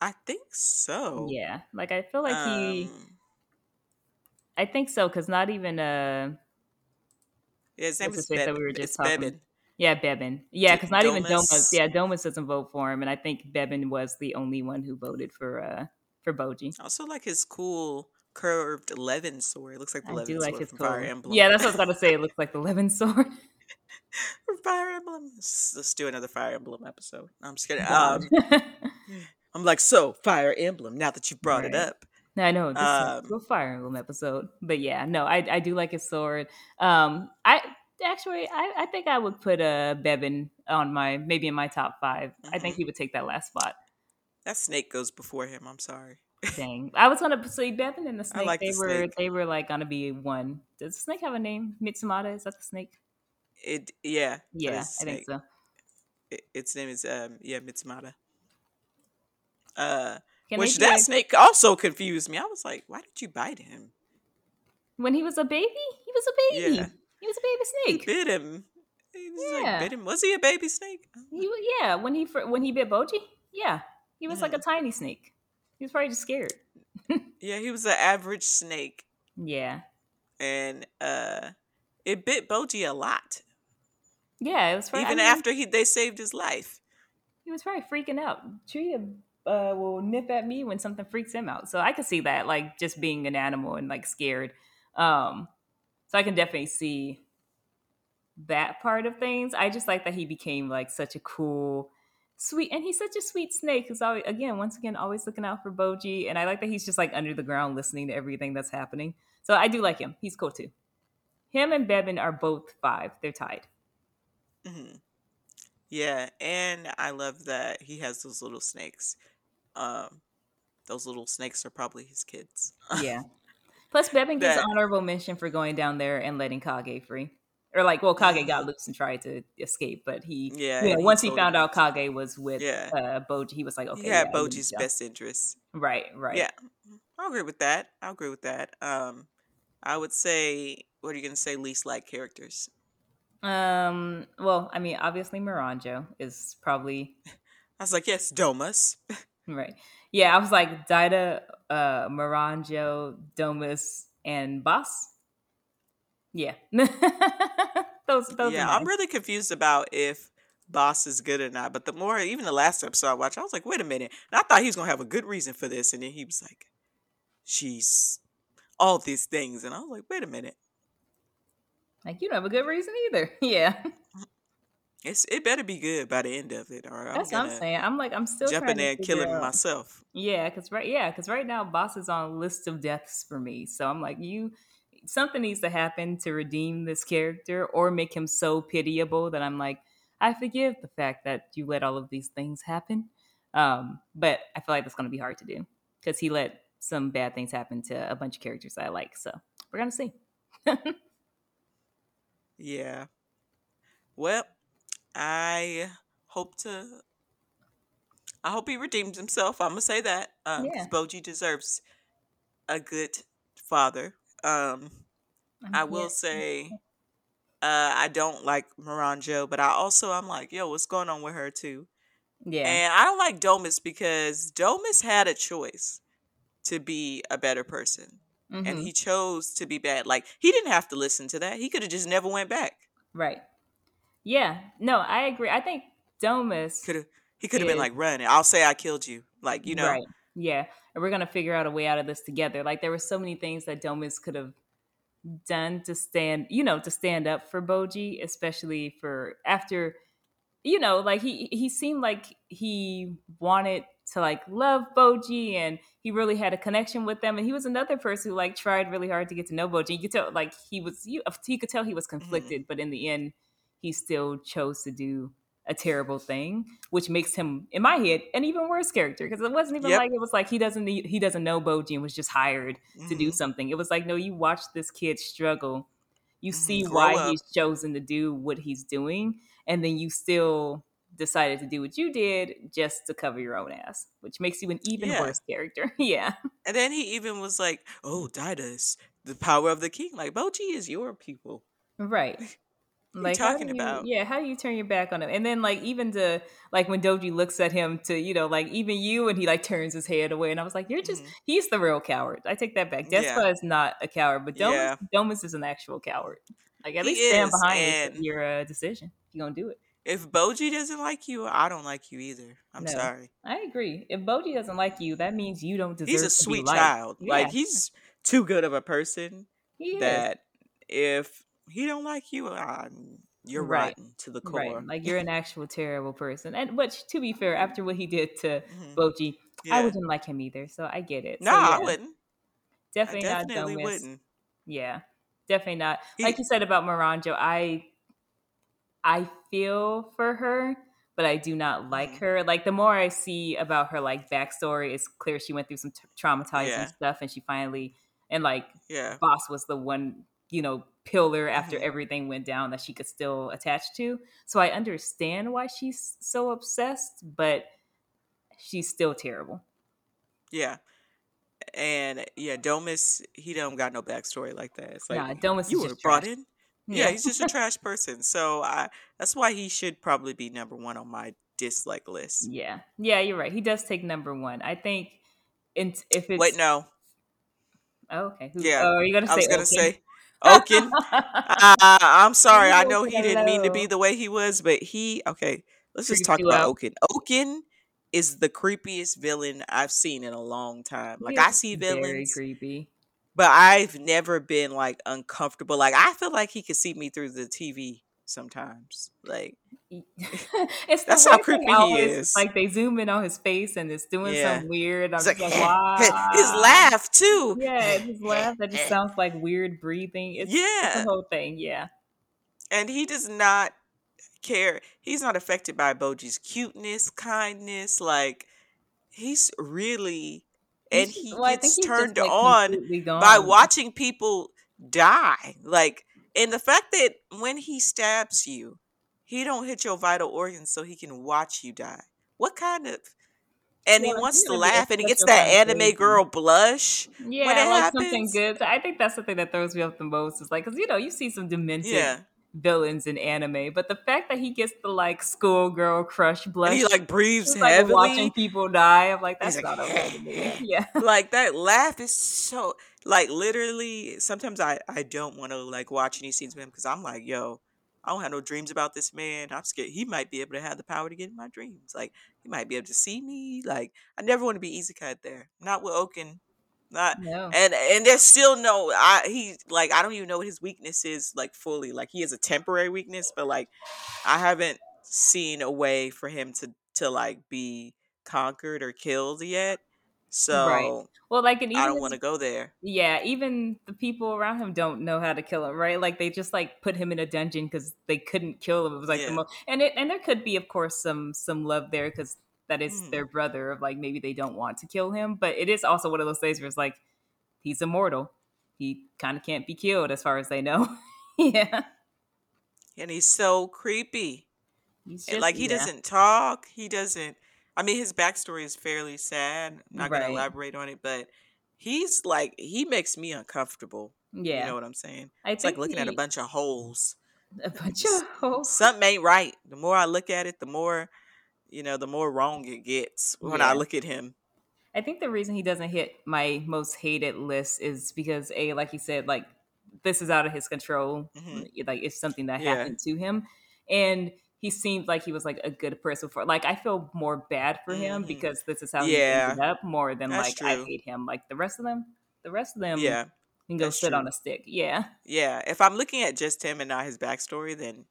[0.00, 1.28] I think so.
[1.28, 3.18] Yeah, like I feel like he, Um,
[4.56, 6.36] I think so because not even uh,
[7.76, 9.22] yeah, his name what's is face that we were just It's talking?
[9.22, 9.40] Bebin.
[9.76, 10.42] Yeah, Bebin.
[10.50, 11.28] Yeah, because not even Domas.
[11.28, 11.72] Domas.
[11.72, 14.96] Yeah, Domas doesn't vote for him, and I think Bebin was the only one who
[14.96, 15.86] voted for uh
[16.22, 16.74] for Boji.
[16.80, 19.74] Also like his cool curved Levin sword.
[19.74, 21.00] It looks like the I do Levin like his from Fire.
[21.00, 21.34] Emblem.
[21.34, 22.14] Yeah, that's what I was gonna say.
[22.14, 23.26] It looks like the Levin sword.
[24.46, 25.30] from Fire Emblem.
[25.34, 27.28] Let's, let's do another Fire Emblem episode.
[27.42, 27.84] I'm just kidding.
[27.88, 28.22] Um,
[29.54, 30.96] I'm like, so Fire Emblem.
[30.96, 32.04] Now that you brought it up,
[32.36, 35.60] No, I know this um, is a Fire Emblem episode, but yeah, no, I I
[35.60, 36.48] do like his sword.
[36.78, 37.60] Um, I
[38.04, 41.96] actually I, I think I would put uh Bebin on my maybe in my top
[42.00, 42.32] five.
[42.52, 42.78] I think mhm.
[42.78, 43.74] he would take that last spot.
[44.44, 45.66] that snake goes before him.
[45.66, 46.18] I'm sorry.
[46.56, 48.46] Dang, I was gonna say Bebin and the snake.
[48.46, 49.14] like They the were snake.
[49.16, 50.60] they were like gonna be one.
[50.78, 51.74] Does the snake have a name?
[51.82, 52.98] Mitsumata is that the snake?
[53.64, 55.42] It, yeah, Yeah, I think so.
[56.30, 58.14] it, its name is um yeah Mitsumata.
[59.76, 60.18] Uh,
[60.48, 62.38] Can which that it snake also confused me.
[62.38, 63.90] I was like, why did you bite him?
[64.96, 65.66] when he was a baby?
[66.04, 66.76] He was a baby.
[66.76, 66.86] Yeah.
[67.20, 68.06] He was a baby He snake.
[68.06, 68.64] bit him.
[69.12, 69.78] He was like Yeah.
[69.80, 70.04] bit him.
[70.04, 71.08] Was he a baby snake?
[71.30, 73.18] He yeah, when he when he bit Boji,
[73.52, 73.80] yeah,
[74.18, 75.32] he was like a tiny snake.
[75.78, 76.52] He was probably just scared.
[77.40, 79.04] Yeah, he was an average snake,
[79.36, 79.82] Yeah,
[80.40, 81.50] and uh,
[82.04, 83.42] it bit Boji a lot.
[84.40, 84.90] yeah, it was.
[84.90, 86.80] Probably, I Even mean, after he they saved his life.
[87.44, 88.42] he was probably freaking out.
[88.66, 88.98] Tria
[89.46, 92.46] uh, will nip at me when something freaks him out, so I could see that,
[92.46, 94.52] like just being an animal and like scared.
[94.96, 95.48] Um,
[96.08, 97.24] so I can definitely see
[98.46, 99.54] that part of things.
[99.54, 101.90] I just like that he became like such a cool,
[102.38, 103.88] sweet, and he's such a sweet snake.
[103.88, 106.86] Who's always again, once again, always looking out for Boji, and I like that he's
[106.86, 109.12] just like under the ground listening to everything that's happening.
[109.42, 110.16] So I do like him.
[110.22, 110.70] He's cool too.
[111.50, 113.10] Him and Bebin are both five.
[113.20, 113.66] They're tied.
[114.66, 114.96] hmm
[115.90, 119.16] Yeah, and I love that he has those little snakes.
[119.76, 120.20] Um,
[120.86, 122.72] those little snakes are probably his kids.
[123.02, 123.22] Yeah.
[123.90, 127.30] Plus, Bebin gets That- honorable mention for going down there and letting Kage free.
[127.78, 128.66] Or like, well, Kage got Mhm.
[128.66, 131.72] loose and tried to escape, but he, Yeah, you know, he once he found out
[131.72, 132.90] Kage was with Yeah.
[132.92, 136.36] uh, Boji, he was like, okay, yeah, to Boji's best interest Right, right.
[136.38, 136.50] Yeah,
[137.18, 137.90] I agree with that.
[138.02, 138.74] I agree with that.
[138.82, 139.28] Um,
[139.82, 141.54] I would say, what are you gonna say?
[141.56, 142.68] Least like characters.
[143.42, 144.26] Um.
[144.38, 147.14] Well, I mean, obviously, Miranjo is probably
[147.78, 148.96] I was like, yes, Domas.
[149.46, 149.74] right.
[150.10, 155.12] Yeah, I was like Daida, uh, Miranjo, Domas, and Boss.
[156.32, 156.54] Yeah.
[158.06, 158.52] those, those.
[158.52, 160.30] yeah, are I'm really confused about if
[160.68, 161.72] Boss is good or not.
[161.72, 164.12] But the more, even the last episode I watched, I was like, wait a minute.
[164.30, 166.24] And I thought he was gonna have a good reason for this, and then he
[166.24, 166.66] was like,
[167.44, 168.20] she's
[168.78, 170.56] all these things, and I was like, wait a minute.
[172.04, 173.30] like you don't have a good reason either.
[173.42, 173.74] Yeah.
[175.04, 177.50] It's it better be good by the end of it, or I'm That's what I'm
[177.58, 177.80] saying.
[177.80, 180.02] I'm like, I'm still jumping trying there to and kill figure him out- myself.
[180.12, 183.38] Yeah, because right, yeah, because right now, boss is on a list of deaths for
[183.38, 183.64] me.
[183.64, 184.50] So I'm like, you,
[185.06, 189.58] something needs to happen to redeem this character or make him so pitiable that I'm
[189.58, 189.78] like,
[190.20, 193.08] I forgive the fact that you let all of these things happen.
[193.54, 195.66] Um, but I feel like that's going to be hard to do
[196.00, 199.16] because he let some bad things happen to a bunch of characters that I like.
[199.16, 199.32] So
[199.72, 200.12] we're gonna see.
[202.58, 203.06] Yeah.
[204.16, 204.44] Well,
[205.14, 205.90] I
[206.26, 206.86] hope to.
[208.42, 209.60] I hope he redeems himself.
[209.60, 210.86] I'm gonna say that because Yeah.
[210.88, 211.82] Boji deserves
[212.68, 213.16] a good
[213.54, 214.14] father.
[214.44, 214.90] Um,
[215.72, 216.78] I will say,
[217.62, 221.34] uh, I don't like Miranjo, but I also I'm like, yo, what's going on with
[221.34, 221.88] her too?
[222.44, 226.00] yeah, And I don't like Domas because Domas had a choice
[226.64, 228.20] to be a better person,
[228.64, 228.80] and Mhm.
[228.80, 230.06] he chose to be bad.
[230.06, 231.58] Like he didn't have to listen to that.
[231.58, 232.78] He could have just never went back.
[233.12, 233.42] right.
[234.24, 235.50] Yeah, no, I agree.
[235.50, 235.84] I think
[236.22, 237.06] Domas Could have.
[237.38, 238.20] He could have been like, "Run!
[238.22, 239.96] I'll say I killed you." Like you know.
[239.96, 240.04] Right.
[240.38, 240.66] Yeah.
[240.94, 242.62] And we're gonna figure out a way out of this together.
[242.62, 244.52] Like there were so many things that Domas could have
[245.48, 249.96] done to stand, you know, to stand up for Boji, especially for after,
[250.62, 253.82] you know, like he he seemed like he wanted
[254.12, 257.36] to like love Boji and he really had a connection with them.
[257.36, 259.90] And he was another person who like tried really hard to get to know Boji.
[259.90, 262.18] You could tell like he was you you could tell he was mm-hmm.
[262.18, 263.32] conflicted, but in the end
[263.80, 265.32] he still chose to do
[265.68, 269.26] a terrible thing, which makes him, in my head, an even worse character.
[269.28, 270.02] Because it wasn't even Yep.
[270.02, 272.78] like it was like he doesn't need, he doesn't know Boji and was just hired
[273.08, 273.32] to do Mhm.
[273.32, 273.68] something.
[273.70, 275.88] It was like no, you watch this kid struggle,
[276.40, 276.52] you Mhm.
[276.52, 277.38] see Grow why up.
[277.38, 280.84] he's chosen to do what he's doing, and then you still
[281.16, 284.70] decided to do what you did just to cover your own ass, which makes you
[284.70, 285.16] an even Yeah.
[285.16, 285.94] worse character.
[285.98, 290.10] yeah, And then he even was like, "Oh, Didas, the power of the king.
[290.14, 291.64] Like Boji is your people."
[291.98, 292.40] right.
[293.14, 294.06] Like talking you, about?
[294.06, 295.30] yeah, how do you turn your back on him?
[295.30, 296.40] And then like even to
[296.72, 299.62] like when Boji looks at him to you know like even you and he like
[299.62, 301.28] turns his head away and I was like you're just Mhm.
[301.44, 302.40] he's the real coward.
[302.46, 303.06] I take that back.
[303.10, 303.22] Yeah.
[303.34, 304.96] Despa is not a coward, but Domas Yeah.
[305.14, 306.38] Domas is an actual coward.
[306.84, 309.10] Like at He least stand is, behind your uh, decision.
[309.28, 309.80] if You're gonna do it.
[310.04, 312.56] If Boji doesn't like you, I don't like you either.
[312.72, 312.90] I'm No.
[312.92, 313.30] sorry.
[313.44, 314.06] I agree.
[314.08, 316.08] If Boji doesn't like you, that means you don't deserve.
[316.08, 317.16] He's a sweet child.
[317.20, 317.90] Like he's
[318.22, 319.46] too good of a person
[319.76, 320.00] he is.
[320.00, 320.44] that
[320.88, 323.94] if he don't like you, um, you're Right.
[323.96, 324.60] rotten to the core.
[324.60, 328.06] Right, like you're an actual terrible person, and which, to be fair, after what he
[328.06, 328.94] did to Mhm.
[328.96, 329.38] Boji,
[329.70, 330.68] I wouldn't like him either.
[330.68, 331.40] So I get it.
[331.40, 332.16] No, so, I wouldn't.
[333.06, 333.82] I definitely, definitely not Domas.
[333.82, 334.22] wouldn't.
[334.66, 335.02] Yeah,
[335.48, 336.00] definitely not.
[336.16, 337.86] He- like you said about Miranjo, I
[339.04, 340.76] I feel for her,
[341.16, 342.18] but I do not like Mhm.
[342.18, 342.42] her.
[342.44, 345.92] Like the more I see about her like backstory, it's clear she went through some
[345.92, 346.86] t- traumatizing Yeah.
[346.88, 347.94] stuff, and she finally
[348.30, 349.18] and like Yeah.
[349.20, 351.82] Boss was the one you know, pillar after Mhm.
[351.82, 354.18] everything went down that she could still attach to.
[354.46, 357.66] So I understand why she's so obsessed, but
[358.58, 359.64] she's still terrible.
[360.50, 360.78] Yeah.
[361.74, 364.92] And yeah, Domas, he don't got no backstory like that.
[364.92, 366.26] It's like Nah, Domas you is were just brought trash.
[366.26, 366.46] in.
[366.90, 367.10] Yeah, Yeah.
[367.10, 368.22] he's just a trash person.
[368.22, 368.88] So I
[369.18, 372.50] that's why he should probably be number one on my dislike list.
[372.50, 372.80] Yeah.
[372.98, 373.52] Yeah, you're right.
[373.52, 374.62] He does take number one.
[374.62, 375.08] I think
[375.74, 376.86] in, if it's Wait, no.
[378.10, 378.50] oh, okay.
[378.54, 379.66] Who, Yeah, oh, are you gonna I was gonna Ouken?
[379.66, 380.00] say
[380.44, 380.90] Ouken.
[380.92, 382.70] Uh, I'm sorry.
[382.70, 385.64] I know he didn't mean to be the way he was, but he okay.
[385.94, 386.76] Let's just talk about out.
[386.76, 386.92] Ouken.
[387.10, 387.60] Ouken
[388.12, 391.18] is the creepiest villain I've seen in a long time.
[391.20, 392.88] Like I see villains, very villains, creepy.
[393.34, 395.76] but I've never been like uncomfortable.
[395.76, 399.10] Like I feel like he could see me through the TV sometimes.
[399.24, 399.56] Like
[399.92, 400.00] eh,
[400.88, 402.34] it's that's how creepy he is.
[402.36, 404.54] like they zoom in on his face and it's doing Yeah.
[404.54, 405.12] something weird.
[405.12, 407.56] I'm It's just like like, his laugh too.
[407.60, 410.36] Yeah, his laugh that just sounds like weird breathing.
[410.36, 411.02] It's, it's Yeah.
[411.02, 411.58] the whole thing.
[411.58, 411.88] Yeah.
[412.70, 413.72] And he does not
[414.42, 414.80] care.
[415.00, 418.00] He's not affected by Boji's cuteness, kindness.
[418.00, 418.46] Like
[419.10, 420.44] he's really
[420.92, 422.76] and He's he well, gets turned on
[423.06, 424.50] by watching people
[424.88, 425.56] die.
[425.62, 426.04] Like
[426.36, 428.78] and the fact that when he stabs you,
[429.24, 432.04] he don't hit your vital organs so he can watch you die.
[432.36, 433.00] What kind of
[433.86, 437.08] and he wants to gonna be a laugh and he gets that anime girl blush
[437.40, 438.30] when Yeah, it like something happens.
[438.30, 438.62] good.
[438.62, 440.86] I think that's the thing that throws me off the most is like, because you
[440.86, 442.26] know, you see some demented Yeah.
[442.54, 446.72] Villains in anime, but the fact that he gets the like schoolgirl crush And blush,
[446.74, 450.10] he like breathes just like watching people die, I'm like, He's that's like, not okay
[450.10, 450.52] to me.
[450.60, 450.86] Yeah.
[450.94, 452.74] like that laugh is so
[453.04, 456.84] like literally sometimes i i don't want to like watch any scenes with him because
[456.84, 457.60] i'm like yo
[458.04, 459.48] i don't have no dreams about this man.
[459.50, 459.90] I'm scared.
[459.90, 461.92] He might be able to have the power to get in my dreams.
[461.94, 463.62] Like he might be able to see me.
[463.64, 465.50] Like i never want to be easy cut there.
[465.60, 466.40] Not with ouken
[466.90, 467.50] not No.
[467.54, 471.04] and and there's still no i he like i don't even know what his weakness
[471.04, 473.68] is like fully like he has a temporary weakness but like
[474.24, 479.80] i haven't seen a way for him to to like be conquered or killed yet
[480.30, 481.04] So Right.
[481.30, 482.72] Well, like, and I don't want to go there.
[482.80, 486.00] Yeah, even the people around him don't know how to kill him, right?
[486.00, 488.94] Like they just like put him in a dungeon because they couldn't kill him.
[488.94, 491.64] It was like the most, and it, and there could be, of course, some some
[491.64, 492.36] love there because
[492.68, 493.10] that is Mhm.
[493.10, 493.70] their brother.
[493.70, 496.26] Of like maybe they don't want to kill him, but it is also one of
[496.26, 496.96] those things where it's like
[497.62, 498.32] he's immortal.
[498.78, 500.88] He kind of can't be killed as far as they know.
[501.38, 501.82] yeah,
[502.96, 504.46] And he's so creepy.
[505.04, 506.66] he's And just like he yeah, doesn't talk.
[506.68, 507.36] He doesn't.
[507.76, 509.74] I mean, his backstory is fairly sad.
[509.74, 511.28] I'm not gonna elaborate on it, but
[511.76, 514.12] he's like he makes me uncomfortable.
[514.32, 515.30] Yeah you know what I'm saying?
[515.44, 517.16] I It's like looking at a bunch of holes.
[517.64, 518.68] a bunch of holes.
[518.70, 519.56] something ain't right.
[519.68, 521.08] The more I look at it, the more
[521.68, 524.34] you know, the more wrong it gets when I look at him.
[524.94, 528.92] I think the reason he doesn't hit my most hated list is because a like
[528.92, 529.46] you said like
[530.02, 532.60] this is out of his control hmm like it's something that Yeah.
[532.60, 533.46] happened to him.
[533.88, 537.46] And he seemed like he was like a good person for like I feel more
[537.50, 540.58] bad for him hmm because this is how he ended up more than that's like
[540.64, 541.26] I hate him.
[541.26, 543.26] Like the rest of them the rest of them Yeah,
[543.68, 544.62] can go that's sit on a stick.
[544.66, 545.04] Yeah.
[545.24, 548.06] Yeah, if I'm looking at just him and not his backstory, then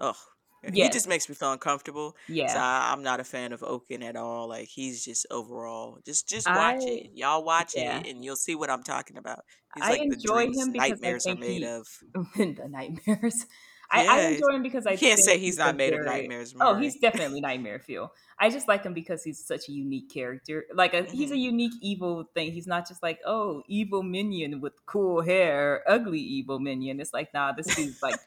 [0.00, 0.18] oh,
[0.74, 2.16] he just makes me feel uncomfortable.
[2.46, 4.48] So yeah I, I'm not a fan of Ouken at all.
[4.48, 7.10] Like he's just overall, just just watch I it.
[7.14, 9.40] Y'all watch yeah it, and you'll see what I'm talking about.
[9.74, 11.86] He's I like enjoy dreams him because I nightmares are made he of.
[12.36, 13.46] the nightmares.
[13.90, 16.02] I, I Yeah, enjoy him because I can't say he's he's not made of very
[16.02, 18.12] nightmares, oh he's definitely nightmare fuel.
[18.38, 20.64] I just like him because he's such a unique character.
[20.74, 22.52] Like a, he's a hmm unique evil thing.
[22.52, 27.00] He's not just like oh evil minion with cool hair, ugly evil minion.
[27.00, 28.20] It's like nah, this dude's like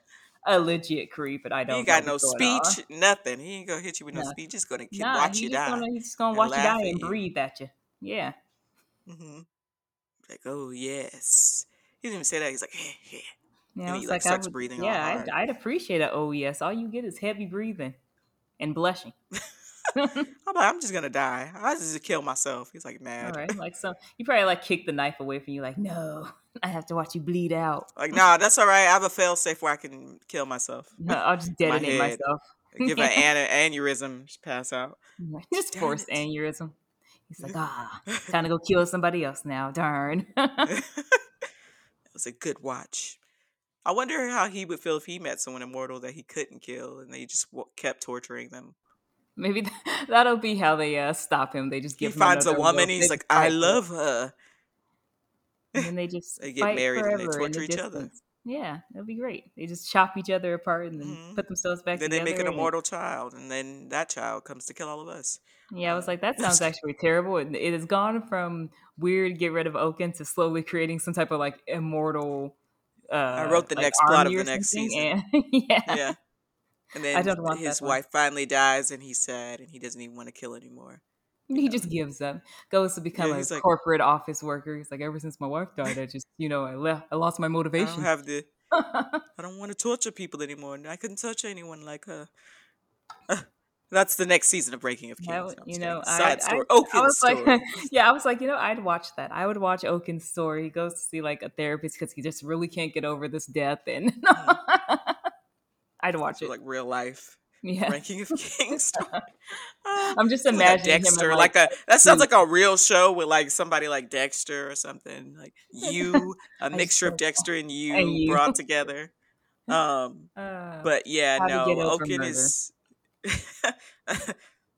[0.45, 2.19] a legit creep, and I don't know got no on.
[2.19, 3.39] speech, nothing.
[3.39, 4.51] He ain't gonna hit you with no Nah, speech.
[4.51, 6.81] Just gonna ki- nah, watch he you die gonna he's just gonna watch you die
[6.83, 7.69] and breathe at you.
[8.01, 8.33] Yeah,
[9.09, 9.39] Mm-hmm.
[10.29, 11.65] Like, oh yes.
[12.01, 12.49] He didn't even say that.
[12.51, 13.17] He's like, "Heh, heh,"
[13.75, 13.87] yeah.
[13.87, 15.23] And he like, like would, breathing all yeah.
[15.23, 16.09] I'd, I'd appreciate it.
[16.13, 16.61] oh yes.
[16.61, 17.93] All you get is heavy breathing
[18.59, 19.13] and blushing.
[19.95, 20.25] I'm like,
[20.55, 21.51] I'm just gonna die.
[21.55, 22.69] I just kill myself.
[22.71, 23.35] He's like All mad.
[23.35, 26.27] right, like so you probably like kick the knife away from you, like no,
[26.63, 27.91] I have to watch you bleed out.
[27.97, 28.81] Like, nah, that's all right.
[28.87, 30.87] I have a fail safe where I can kill myself.
[30.99, 32.41] No, I'll just In my detonate myself.
[32.77, 34.97] Give an an aneurysm, just pass out.
[35.53, 36.71] just forced aneurysm.
[37.29, 39.71] He's like, ah, time to go kill somebody else now.
[39.71, 40.27] Darn.
[40.37, 40.83] it
[42.13, 43.17] was a good watch.
[43.85, 46.99] I wonder how he would feel if he met someone immortal that he couldn't kill
[46.99, 48.75] and they just w- kept torturing them.
[49.37, 49.67] Maybe
[50.07, 51.69] that'll be how they uh, stop him.
[51.69, 54.33] They just He give him finds a woman, he's like, I love her.
[55.73, 58.09] and then they just They get married and they in the torture each other.
[58.45, 59.45] Yeah, that'd be great.
[59.57, 62.17] They just chop each other apart and then hmm put themselves back together.
[62.17, 65.01] Then they make an And immortal child, and then that child comes to kill all
[65.01, 65.39] of us.
[65.73, 67.37] yeah, I was like, that sounds actually terrible.
[67.37, 71.31] It, it has gone from weird, get rid of Ouken to slowly creating some type
[71.31, 72.55] of like immortal
[73.11, 75.07] Uh, I wrote the like next plot of the next season.
[75.33, 76.13] and yeah, Yeah.
[76.95, 77.89] And I then don't want his that one.
[77.89, 81.01] wife finally dies and he's sad and he doesn't even want to kill anymore.
[81.47, 81.69] He know.
[81.69, 82.41] just gives up,
[82.71, 84.75] goes to become Yeah, a like, corporate office worker.
[84.77, 87.39] He's like, ever since my wife died, I just, you know, I left, I lost
[87.39, 88.01] my I don't motivation.
[88.01, 90.79] have the I don't want to torture people anymore.
[90.87, 92.29] I couldn't touch anyone like her.
[93.91, 95.55] That's the next season of Breaking of That Kings.
[95.55, 96.03] No, you know.
[96.05, 96.65] I, Side I, story.
[96.93, 97.47] I Ouken's was like,
[97.91, 99.31] yeah, I was like, you know, I'd watch that.
[99.31, 100.63] I would watch Ouken's story.
[100.63, 103.45] He goes to see like a therapist because he just really can't get over this
[103.45, 104.11] death, and.
[106.07, 106.49] I'd watch So it.
[106.49, 108.91] like real life Yeah, Ranking of Kings.
[109.87, 112.31] Uh, I'm just like a imagining him in Dexter, like, like a that sounds like
[112.31, 115.35] a real show with like somebody like Dexter or something.
[115.37, 118.31] Like you, a mixture of Dexter and and you you.
[118.31, 119.11] brought together.
[119.67, 122.71] Um, Uh, but yeah, no, Ouken is.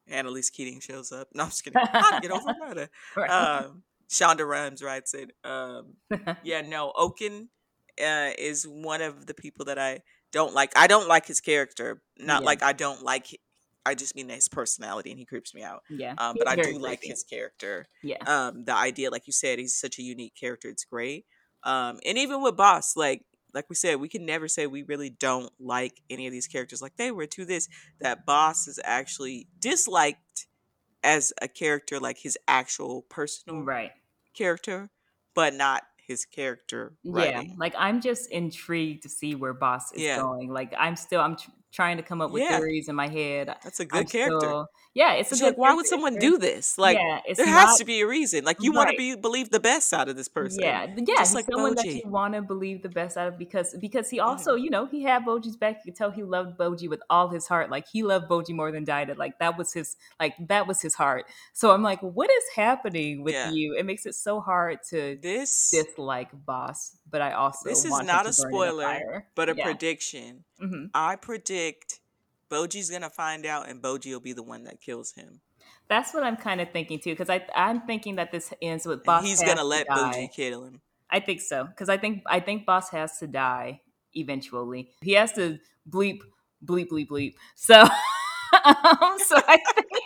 [0.07, 1.27] Annalise Keating shows up.
[1.33, 1.81] No, I'm just kidding.
[1.91, 2.89] How to get over murder.
[3.15, 3.29] right.
[3.29, 5.31] Um, Shonda Rhimes writes it.
[5.43, 5.95] Um,
[6.43, 7.47] yeah, no, Ouken
[8.01, 10.01] uh, is one of the people that I
[10.31, 10.71] don't like.
[10.75, 12.01] I don't like his character.
[12.17, 12.45] Not Yeah.
[12.45, 13.39] like I don't like.
[13.85, 15.81] I just mean his personality, and he creeps me out.
[15.89, 17.87] yeah, Um, but I do like his character.
[18.03, 20.67] Yeah, Um, the idea, like you said, he's such a unique character.
[20.69, 21.25] It's great.
[21.63, 23.23] Um, and even with Boss, like
[23.53, 26.81] like we said, we can never say we really don't like any of these characters.
[26.81, 27.69] Like they were to this
[28.01, 30.47] that Boss is actually disliked
[31.03, 33.91] as a character, like his actual personal right.
[34.33, 34.89] character,
[35.33, 40.17] but not his character Yeah, like I'm just intrigued to see where Boss is Yeah.
[40.17, 40.49] going.
[40.49, 42.57] Like I'm still, I'm tr- trying to come up with Yeah.
[42.57, 43.47] theories in my head.
[43.63, 44.39] That's a I'm good character.
[44.39, 45.43] still, yeah, it's a good.
[45.43, 46.77] like, why would someone do this?
[46.77, 48.45] Like, yeah, there has not to be a reason.
[48.45, 50.59] Like, you want to be believe the best out of this person.
[50.63, 53.75] Yeah, yeah, Just like someone that you want to believe the best out of because
[53.79, 55.81] because he also, you know, he had Boji's back.
[55.85, 57.69] You could tell he loved Boji with all his heart.
[57.69, 59.17] Like he loved Boji more than Daida.
[59.17, 61.25] Like that was his like that was his heart.
[61.53, 63.51] So I'm like, what is happening with Yeah.
[63.51, 63.75] you?
[63.77, 68.01] It makes it so hard to This dislike Boss, but I also this is not
[68.01, 69.63] a burn in the spoiler, but a yeah.
[69.65, 70.43] prediction.
[70.59, 71.99] Hmm I predict
[72.49, 75.41] Boji's gonna find out, and Boji will be the one that kills him,
[75.89, 78.99] That's what I'm kind of thinking too, because I I'm thinking that this ends with
[78.99, 79.23] and Boss.
[79.25, 79.95] he's has gonna to let die.
[79.95, 80.81] Boji kill him.
[81.09, 83.81] I think so because I think I think Boss has to die
[84.13, 84.89] eventually.
[85.01, 85.57] He has to
[85.89, 86.19] bleep
[86.65, 87.33] bleep bleep bleep.
[87.55, 87.89] So um,
[89.19, 89.87] so I think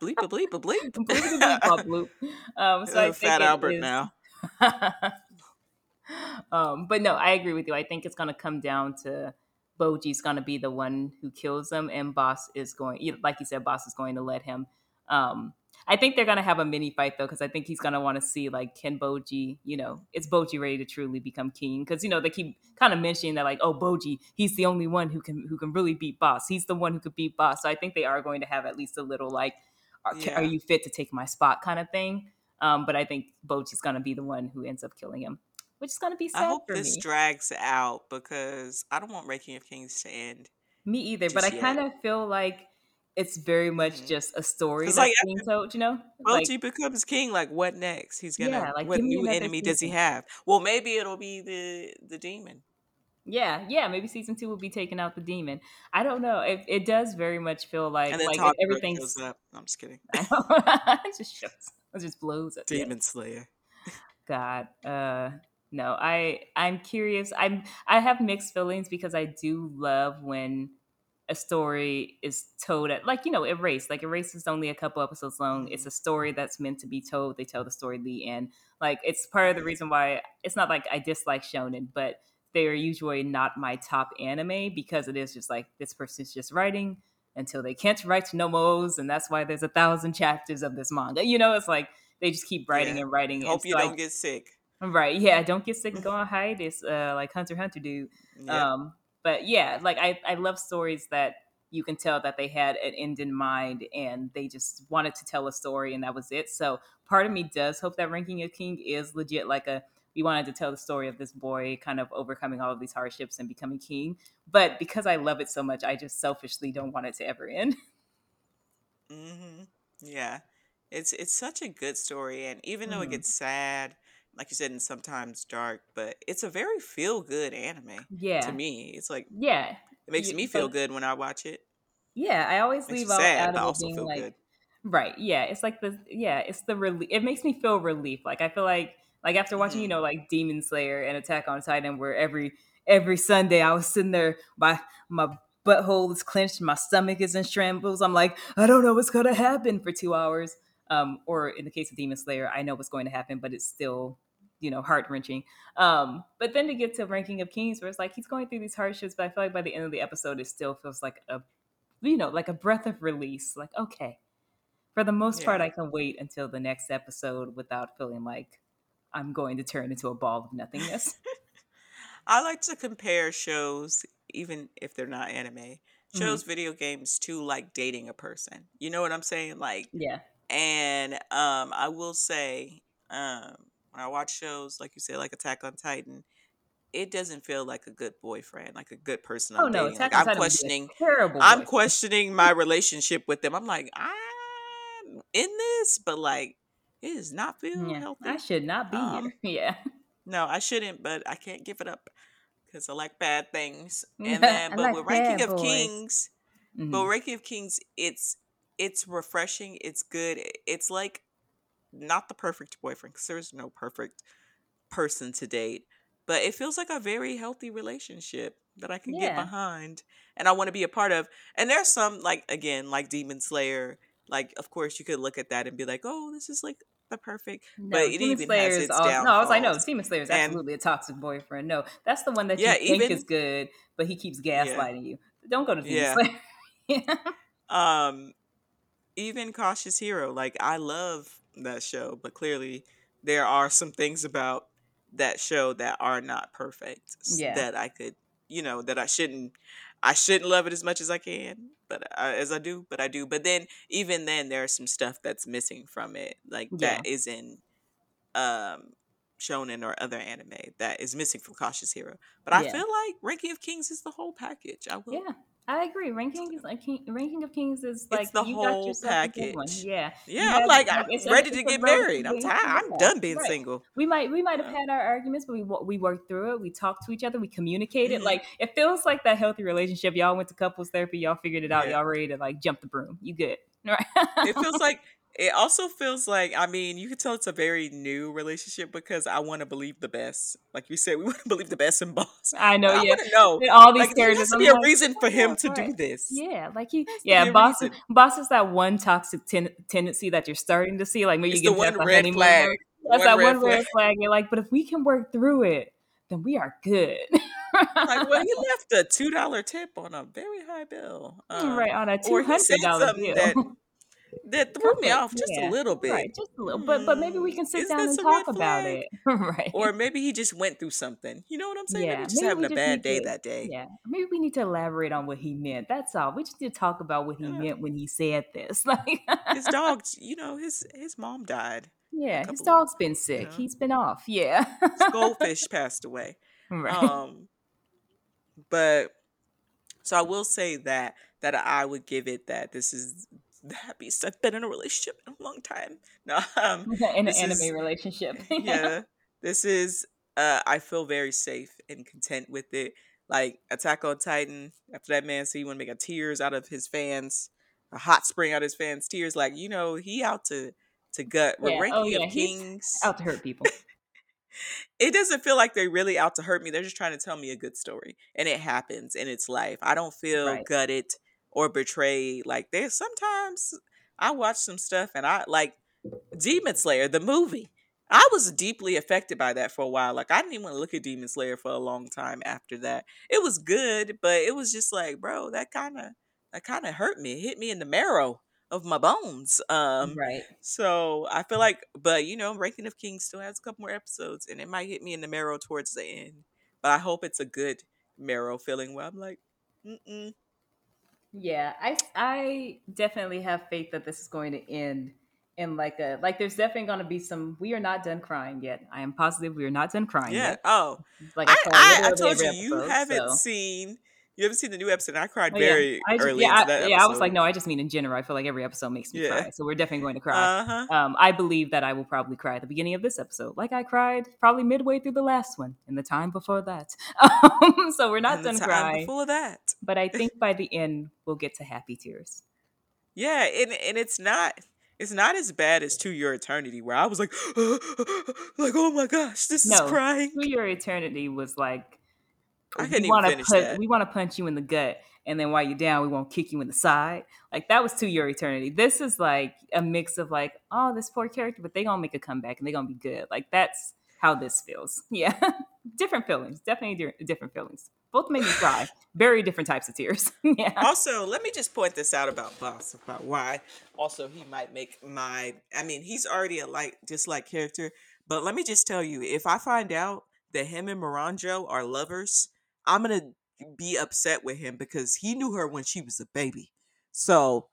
[0.00, 0.90] Bleep a bleep a bleep.
[0.92, 2.08] bleep bleep bleep bleep.
[2.22, 2.28] bleep.
[2.56, 4.12] Um, so I Uh, think Fat Albert is- now.
[6.52, 7.74] Um, but no, I agree with you.
[7.74, 9.34] I think it's gonna come down to
[9.78, 13.64] Boji's gonna be the one who kills him, and Boss is going, like you said,
[13.64, 14.66] Boss is going to let him.
[15.08, 15.54] Um,
[15.88, 18.16] I think they're gonna have a mini fight though, because I think he's gonna want
[18.16, 21.84] to see like, can Boji, you know, is Boji ready to truly become king?
[21.84, 24.86] Because you know they keep kind of mentioning that like, oh, Boji, he's the only
[24.86, 26.46] one who can who can really beat Boss.
[26.48, 27.62] He's the one who could beat Boss.
[27.62, 29.54] So I think they are going to have at least a little like,
[30.04, 30.34] are, Yeah.
[30.36, 32.30] are you fit to take my spot kind of thing.
[32.60, 35.38] Um, but I think Boji's gonna be the one who ends up killing him,
[35.80, 37.00] which is gonna be sad I hope for this me.
[37.02, 40.48] drags out because I don't want Ranking of Kings to end.
[40.86, 42.60] me either, but I kind of feel like
[43.16, 44.06] it's very much Mhm.
[44.06, 45.74] just a story that's like, being told.
[45.74, 47.32] You know, like Boji becomes king.
[47.32, 48.20] Like, what next?
[48.20, 48.52] He's gonna.
[48.52, 50.24] Yeah, like, what new enemy does he have?
[50.46, 52.62] Well, maybe it'll be the the demon.
[53.26, 55.60] yeah, yeah, maybe season two will be taking out the demon.
[55.92, 56.40] I don't know.
[56.40, 59.38] It, it does very much feel like And then like everything's up.
[59.52, 60.00] I'm just kidding.
[60.14, 61.50] it just shows
[61.94, 62.66] it just blows up.
[62.66, 63.48] Demon Slayer.
[64.26, 65.30] God, uh,
[65.72, 67.32] no, I I'm curious.
[67.38, 70.70] I'm I have mixed feelings because I do love when
[71.28, 75.00] a story is told at like you know erase like erase is only a couple
[75.00, 75.86] episodes long it's Mhm.
[75.86, 78.48] a story that's meant to be told they tell the story at the end
[78.80, 82.16] like it's part of the reason why it's not like i dislike shonen but
[82.52, 86.96] they're usually not my top anime because it is just like this person's just writing
[87.36, 90.90] until they can't write no more and that's why there's a thousand chapters of this
[90.90, 91.88] manga you know it's like
[92.20, 93.02] they just keep writing Yeah.
[93.02, 94.48] and writing Hope and you so I- don't get sick.
[94.80, 98.64] Right yeah don't get sick and go on hiatus uh like hunter hunter do Yeah.
[98.72, 101.36] um, but yeah, like I, I love stories that
[101.70, 105.24] you can tell that they had an end in mind and they just wanted to
[105.24, 106.48] tell a story and that was it.
[106.50, 109.84] So part of me does hope that Ranking of King is legit like a
[110.16, 112.92] we wanted to tell the story of this boy kind of overcoming all of these
[112.92, 114.18] hardships and becoming king.
[114.50, 117.46] But because I love it so much, I just selfishly don't want it to ever
[117.46, 117.76] end.
[119.10, 119.64] hmm
[120.00, 120.40] Yeah,
[120.90, 123.10] it's it's such a good story, and even though it Mhm.
[123.10, 123.96] gets sad,
[124.40, 128.40] like you said, and sometimes dark, but it's a very feel good anime Yeah.
[128.40, 128.94] to me.
[128.96, 129.72] It's like Yeah.
[130.06, 131.60] it makes You- me feel good when I watch it.
[132.14, 132.46] Yeah.
[132.48, 134.34] I always leave out, sad, out of it being feel like good.
[134.82, 135.18] Right.
[135.18, 135.42] Yeah.
[135.42, 138.20] It's like the yeah, it's the relief it makes me feel relief.
[138.24, 139.90] Like I feel like like after watching, you Mhm.
[139.90, 142.52] know, like Demon Slayer and Attack on Titan, where every
[142.86, 144.80] every Sunday I was sitting there, my
[145.10, 145.28] my
[145.66, 148.00] butthole is clenched, my stomach is in shambles.
[148.00, 150.56] I'm like, I don't know what's gonna happen for two hours.
[150.88, 153.52] Um, or in the case of Demon Slayer, I know what's going to happen, but
[153.52, 154.18] it's still
[154.60, 155.44] you know heart wrenching.
[155.76, 158.60] Um, but then to get to Ranking of Kings, where it's like he's going through
[158.60, 161.02] these hardships, but I feel like by the end of the episode, it still feels
[161.02, 161.40] like a
[162.02, 163.56] you know like a breath of release.
[163.56, 164.18] Like okay,
[164.94, 165.46] for the most yeah.
[165.46, 168.60] part, I can wait until the next episode without feeling like
[169.12, 171.16] I'm going to turn into a ball of nothingness.
[172.26, 176.18] I like to compare shows, even if they're not anime, mm-hmm.
[176.18, 176.50] shows, mm-hmm.
[176.50, 178.66] video games to like dating a person.
[178.78, 179.58] You know what I'm saying?
[179.58, 180.20] Like, yeah.
[180.48, 183.54] And um, I will say, um,
[183.92, 186.24] when I watch shows like you said, like Attack on Titan,
[186.92, 189.56] it doesn't feel like a good boyfriend, like a good person.
[189.56, 190.88] I'm oh no, like, I'm questioning.
[190.98, 191.40] Terrible.
[191.42, 193.54] I'm questioning my relationship with them.
[193.54, 196.56] I'm like, I'm in this, but like,
[197.02, 198.28] it does not feel yeah, healthy.
[198.28, 199.54] I should not be um, here.
[199.60, 199.74] Yeah.
[200.26, 202.08] No, I shouldn't, but I can't give it up
[202.66, 204.04] because I like bad things.
[204.24, 206.30] And then, but like with Ranking of Kings,
[206.78, 206.90] mm-hmm.
[206.90, 208.36] but Ranking of Kings, it's
[208.78, 209.78] it's refreshing.
[209.80, 210.38] It's good.
[210.66, 211.22] It's like
[211.92, 214.22] not the perfect boyfriend because there's no perfect
[214.90, 215.84] person to date,
[216.26, 219.20] but it feels like a very healthy relationship that I can yeah.
[219.20, 220.02] get behind
[220.36, 221.28] and I want to be a part of.
[221.56, 223.98] And there's some like again like Demon Slayer.
[224.28, 226.76] Like of course you could look at that and be like, oh, this is like
[227.10, 227.64] the perfect.
[227.78, 230.04] No, but it Demon even Slayer has its all, No, I was like, no, Demon
[230.04, 231.68] Slayer is absolutely and, a toxic boyfriend.
[231.68, 235.08] No, that's the one that yeah, you think is good, but he keeps gaslighting yeah.
[235.10, 235.18] you.
[235.50, 236.14] Don't go to Demon yeah.
[236.14, 236.30] Slayer.
[236.88, 237.16] yeah.
[237.68, 238.32] Um,
[239.16, 242.84] even Cautious Hero, like I love that show, but clearly
[243.22, 244.66] there are some things about
[245.12, 247.16] that show that are not perfect.
[247.26, 247.54] Yeah.
[247.54, 248.14] That I could,
[248.48, 249.52] you know, that I shouldn't
[250.02, 253.00] I shouldn't love it as much as I can, but I, as I do, but
[253.00, 253.26] I do.
[253.26, 256.96] But then even then there's some stuff that's missing from it, like yeah.
[256.96, 257.58] that isn't
[258.34, 258.92] um
[259.40, 262.16] shonen or other anime that is missing from Cautious Hero.
[262.44, 262.72] But I yeah.
[262.72, 264.86] feel like Ranking of Kings is the whole package.
[264.90, 265.32] I will Yeah.
[265.70, 266.10] I agree.
[266.10, 269.84] Ranking is like Ranking of Kings is like it's the whole package.
[269.84, 270.56] Yeah, yeah.
[270.56, 272.26] I'm like I'm ready to get married.
[272.26, 272.58] I'm tired.
[272.64, 273.46] I'm done being right.
[273.46, 273.84] single.
[273.94, 276.60] We might we might have had our arguments, but we we worked through it.
[276.60, 277.38] We talked to each other.
[277.38, 278.16] We communicated.
[278.16, 278.24] Mm-hmm.
[278.24, 280.16] Like it feels like that healthy relationship.
[280.16, 281.18] Y'all went to couples therapy.
[281.18, 281.86] Y'all figured it out.
[281.86, 281.98] Yeah.
[281.98, 283.18] Y'all ready to like jump the broom.
[283.22, 283.58] You good?
[283.86, 284.04] Right.
[284.38, 285.00] it feels like
[285.38, 289.26] it also feels like, I mean, you can tell it's a very new relationship because
[289.26, 290.56] I want to believe the best.
[290.74, 292.54] Like you said, we want to believe the best in Bosse.
[292.58, 293.14] I know, I yeah.
[293.32, 294.50] know all these like, characters.
[294.50, 295.86] There be a like, reason for him to right.
[295.86, 296.28] do this.
[296.30, 297.82] Yeah, like he, yeah, Bosse.
[297.82, 301.26] Is, Bosse is that one toxic ten- tendency that you're starting to see.
[301.26, 302.76] Like maybe it's you get one red flag.
[303.08, 303.86] That's one that red one red flag.
[303.92, 304.16] flag.
[304.20, 305.92] You're like, but if we can work through it,
[306.28, 307.18] then we are good.
[307.72, 311.92] like, well, he left a two dollar tip on a very high bill, um, right?
[311.92, 313.76] On a two hundred dollar bill.
[314.50, 315.68] That, threw me off just yeah.
[315.68, 316.12] a little bit.
[316.12, 316.84] Right, just a little.
[316.84, 319.06] But but maybe we can sit Is down and talk about it.
[319.26, 319.70] right.
[319.74, 321.44] Or maybe he just went through something.
[321.48, 322.06] You know what I'm saying?
[322.06, 322.14] Yeah.
[322.14, 323.68] Maybe just maybe having a bad day to, that day.
[323.70, 323.86] Yeah.
[324.06, 325.88] Maybe we need to elaborate on what he meant.
[325.88, 326.32] That's all.
[326.34, 327.50] We just need to talk about what he yeah.
[327.50, 328.84] meant when he said this.
[328.90, 329.20] Like
[329.52, 331.90] his dog, you know, his his mom died.
[332.10, 333.40] Yeah, his dog's been sick.
[333.40, 333.52] You know?
[333.52, 334.24] He's been off.
[334.26, 334.64] Yeah.
[334.80, 336.36] his goldfish passed away.
[336.70, 336.92] Right.
[336.92, 337.46] Um
[338.68, 339.12] but
[340.02, 343.26] so I will say that that I would give it that this is
[343.62, 345.98] the happiest I've been in a relationship in a long time.
[346.26, 346.86] No, um,
[347.16, 348.42] in an anime is, relationship.
[348.50, 349.02] yeah,
[349.42, 350.06] this is.
[350.36, 352.92] Uh, I feel very safe and content with it.
[353.28, 354.72] Like Attack on Titan.
[354.94, 357.50] After that man, so you want to make a tears out of his fans,
[357.92, 359.34] a hot spring out of his fans' tears.
[359.34, 360.72] Like you know, he out to
[361.14, 361.56] to gut.
[361.62, 361.80] Yeah.
[361.80, 362.26] Ranking oh, yeah.
[362.26, 363.66] of Kings out to hurt people.
[365.00, 366.70] it doesn't feel like they're really out to hurt me.
[366.70, 369.78] They're just trying to tell me a good story, and it happens, and it's life.
[369.82, 370.64] I don't feel right.
[370.66, 371.06] gutted
[371.50, 372.46] or betrayed.
[372.46, 373.74] Like there's sometimes
[374.18, 375.74] I watch some stuff and I like
[376.38, 377.70] Demon Slayer, the movie.
[378.10, 380.14] I was deeply affected by that for a while.
[380.14, 382.76] Like I didn't even want to look at Demon Slayer for a long time after
[382.78, 383.04] that.
[383.28, 386.06] It was good, but it was just like, bro, that kind of
[386.52, 387.34] that kind of hurt me.
[387.34, 388.40] It hit me in the marrow
[388.70, 389.60] of my bones.
[389.68, 390.42] Um right.
[390.60, 393.90] So I feel like but you know, Ranking of Kings still has a couple more
[393.90, 396.44] episodes and it might hit me in the marrow towards the end.
[396.82, 397.82] But I hope it's a good
[398.18, 399.38] marrow feeling where I'm like,
[399.86, 400.34] Mm mm
[401.32, 405.12] yeah, I I definitely have faith that this is going to end
[405.56, 406.38] in like a like.
[406.38, 407.56] There's definitely going to be some.
[407.60, 408.82] We are not done crying yet.
[408.92, 410.50] I am positive we are not done crying yeah.
[410.50, 410.60] yet.
[410.64, 410.98] Oh,
[411.36, 413.34] like I, I, I told you, episode, you haven't so.
[413.34, 413.98] seen
[414.40, 415.16] you haven't seen the new episode.
[415.16, 416.16] I cried oh, very yeah.
[416.16, 416.40] just, early.
[416.44, 418.16] Yeah, I, yeah I, was like, no, I just mean in general.
[418.16, 419.28] I feel like every episode makes me yeah.
[419.28, 419.50] cry.
[419.50, 420.60] So we're definitely going to cry.
[420.60, 420.86] Uh-huh.
[420.88, 423.74] Um, I believe that I will probably cry at the beginning of this episode, like
[423.74, 426.96] I cried probably midway through the last one and the time before that.
[427.62, 429.02] Um, so we're not and done crying.
[429.02, 432.42] Before that, but I think by the end we'll get to happy tears.
[433.14, 434.58] Yeah, and and it's not
[434.98, 439.06] it's not as bad as To Your Eternity, where I was like, like, oh my
[439.06, 440.30] gosh, this no, is crying.
[440.40, 441.99] To Your Eternity was like,
[442.78, 443.78] I couldn't even finish put, that.
[443.78, 446.30] We want to punch you in the gut, and then while you're down, we won't
[446.30, 447.24] kick you in the side.
[447.52, 448.70] Like that was to your eternity.
[448.70, 452.14] This is like a mix of like, oh, this poor character, but they gonna make
[452.14, 453.26] a comeback and they gonna be good.
[453.30, 455.02] Like that's how this feels.
[455.10, 455.34] Yeah,
[455.96, 457.90] different feelings, definitely different feelings.
[458.12, 458.88] Both made me cry.
[459.14, 460.32] Very different types of tears.
[460.42, 460.72] yeah.
[460.76, 463.60] Also, let me just point this out about Bosse about why.
[463.96, 465.54] Also, he might make my.
[465.76, 467.90] I mean, he's already a like dislike character,
[468.28, 471.84] but let me just tell you, if I find out that him and Miranjo are
[471.84, 472.48] lovers,
[472.86, 473.32] I'm gonna
[473.76, 476.70] be upset with him because he knew her when she was a baby.
[477.12, 477.68] So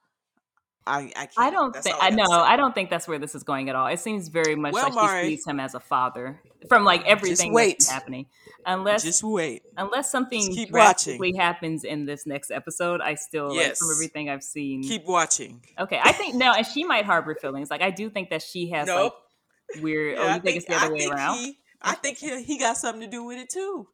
[0.88, 3.70] I I, I don't think I know I don't think that's where this is going
[3.70, 3.88] at all.
[3.88, 7.06] It seems very much well, like Mari, she sees him as a father from like
[7.06, 8.28] everything that's happening.
[8.66, 11.40] Unless just wait, unless something keep drastically watching.
[11.40, 13.70] happens in this next episode, I still yes.
[13.70, 14.84] like from everything I've seen.
[14.84, 15.62] Keep watching.
[15.80, 17.70] Okay, I think no, and she might harbor feelings.
[17.70, 19.16] Like I do think that she has nope.
[19.74, 20.18] like weird.
[20.18, 21.38] Oh, yeah, oh, you think, think, it's the other I way around?
[21.38, 23.88] He, I think he, he got something to do with it too.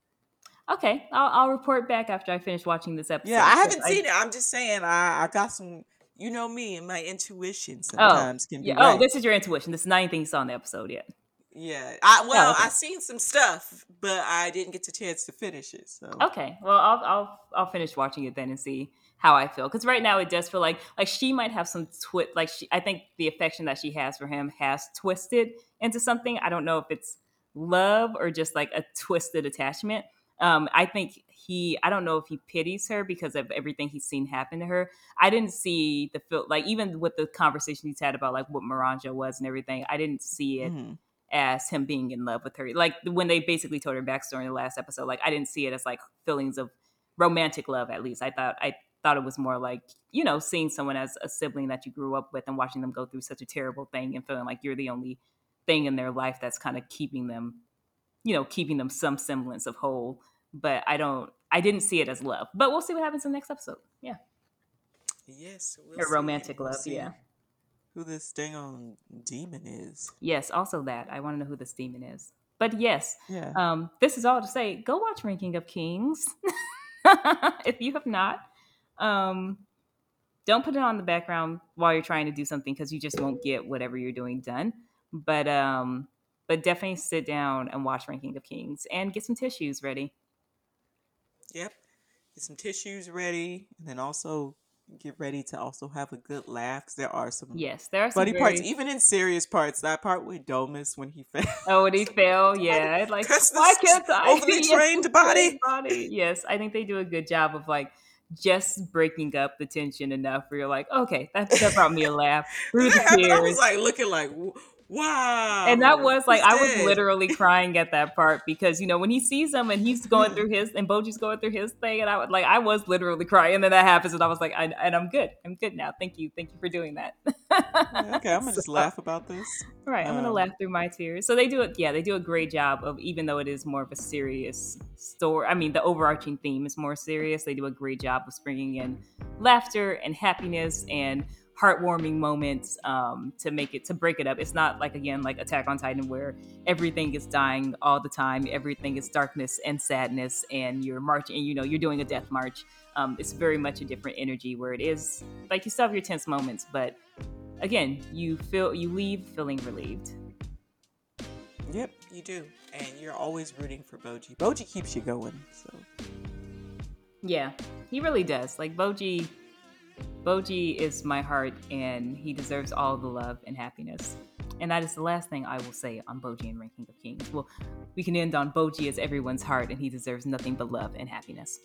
[0.72, 3.34] Okay, I'll, I'll report back after I finish watching this episode.
[3.34, 4.14] Yeah, I haven't seen I, it.
[4.16, 5.84] I'm just saying I, I got some
[6.18, 8.76] you know me and my intuition oh, sometimes oh, can be yeah.
[8.78, 8.96] Oh, right.
[8.96, 9.72] Oh, this is your intuition.
[9.72, 11.08] This is not anything you saw in the episode yet.
[11.56, 11.96] Yeah.
[12.02, 12.64] I oh, well, oh, okay.
[12.66, 15.90] I seen some stuff, but I didn't get the chance to finish it.
[15.90, 16.58] So Okay.
[16.62, 20.04] Well, I'll I'll I'll finish watching it then and see how I feel because right
[20.04, 22.30] now it does feel like like she might have some twist.
[22.36, 26.40] Like she, I think the affection that she has for him has twisted into something.
[26.40, 27.18] I don't know if it's
[27.56, 30.06] love or just like a twisted attachment.
[30.44, 34.06] Um, I think he i don't know if he pities her because of everything he's
[34.06, 34.90] seen happen to her.
[35.20, 38.64] I didn't see the feel like even with the conversation he's had about like what
[38.64, 40.94] Miranjo was and everything i didn't see it mm-hmm.
[41.32, 42.74] as him being in love with her.
[42.74, 45.66] Like when they basically told her backstory in the last episode like i didn't see
[45.66, 46.70] it as like feelings of
[47.18, 48.22] romantic love at least.
[48.22, 49.82] I thought i thought it was more like
[50.12, 52.92] you know seeing someone as a sibling that you grew up with and watching them
[52.92, 55.20] go through such a terrible thing and feeling like you're the only
[55.66, 57.62] thing in their life that's kind of keeping them
[58.24, 60.22] you know keeping them some semblance of whole
[60.54, 61.32] but I don't.
[61.52, 63.78] I didn't see it as love, but we'll see what happens in the next episode.
[64.02, 64.16] Yeah.
[65.28, 66.80] Yes, we'll romantic we'll love.
[66.86, 67.12] Yeah.
[67.94, 70.12] Who this dang on demon is?
[70.20, 72.32] Yes, also that I want to know who this demon is.
[72.60, 73.52] But yes, yeah.
[73.56, 74.76] Um, this is all to say.
[74.76, 76.26] Go watch Ranking of Kings
[77.66, 78.40] if you have not.
[78.98, 79.60] Um,
[80.46, 83.20] don't put it on the background while you're trying to do something because you just
[83.20, 84.74] won't get whatever you're doing done.
[85.12, 86.08] But um,
[86.48, 90.14] but definitely sit down and watch Ranking of Kings and get some tissues ready.
[91.54, 91.72] Yep.
[92.36, 94.56] Get some tissues ready, and then also
[95.00, 98.12] get ready to also have a good laugh because there are some yes, there are
[98.12, 98.42] some funny very...
[98.42, 99.82] parts, even in serious parts.
[99.82, 101.44] That part with Domas when he fell.
[101.68, 105.60] Oh, when he fell, yeah, like why can't I over the trained body?
[105.64, 106.10] body?
[106.12, 107.92] Yes, I think they do a good job of like
[108.34, 112.12] just breaking up the tension enough where you're like, okay, that, that brought me a
[112.12, 113.32] laugh through the tears.
[113.32, 114.32] I was like looking like,
[114.90, 115.66] Wow.
[115.68, 119.10] And that was like I was literally crying at that part because you know when
[119.10, 122.10] he sees him and he's going through his and Boji's going through his thing and
[122.10, 124.54] I was like I was literally crying and then that happens and I was like
[124.56, 127.14] I, and I'm good I'm good now thank you thank you for doing that.
[127.26, 129.48] okay, I'm gonna so, just laugh about this.
[129.86, 131.26] Right, I'm gonna um, laugh through my tears.
[131.26, 131.76] So they do it.
[131.78, 134.78] Yeah, they do a great job of even though it is more of a serious
[134.96, 135.48] story.
[135.48, 137.44] I mean, the overarching theme is more serious.
[137.44, 139.02] They do a great job of bringing in
[139.40, 141.26] laughter and happiness and
[141.60, 144.40] heartwarming moments um, to make it to break it up.
[144.40, 146.36] It's not like again like Attack on Titan where
[146.68, 151.38] everything is dying all the time, everything is darkness and sadness, and you're marching.
[151.38, 152.66] And, you know, you're doing a death march.
[152.96, 156.04] Um, it's very much a different energy where it is like you still have your
[156.04, 156.96] tense moments, but
[157.62, 160.12] again, you feel you leave feeling relieved.
[161.72, 164.38] Yep, you do, and you're always rooting for Boji.
[164.38, 165.70] Boji keeps you going, so.
[167.24, 167.52] Yeah,
[167.90, 168.60] he really does.
[168.60, 169.28] Like Boji
[170.24, 174.16] Boji is my heart, and he deserves all the love and happiness.
[174.62, 177.30] And that is the last thing I will say on Boji and Ranking of Kings.
[177.34, 177.50] Well,
[177.98, 181.10] we can end on Boji as everyone's heart, and he deserves nothing but love and
[181.10, 181.60] happiness.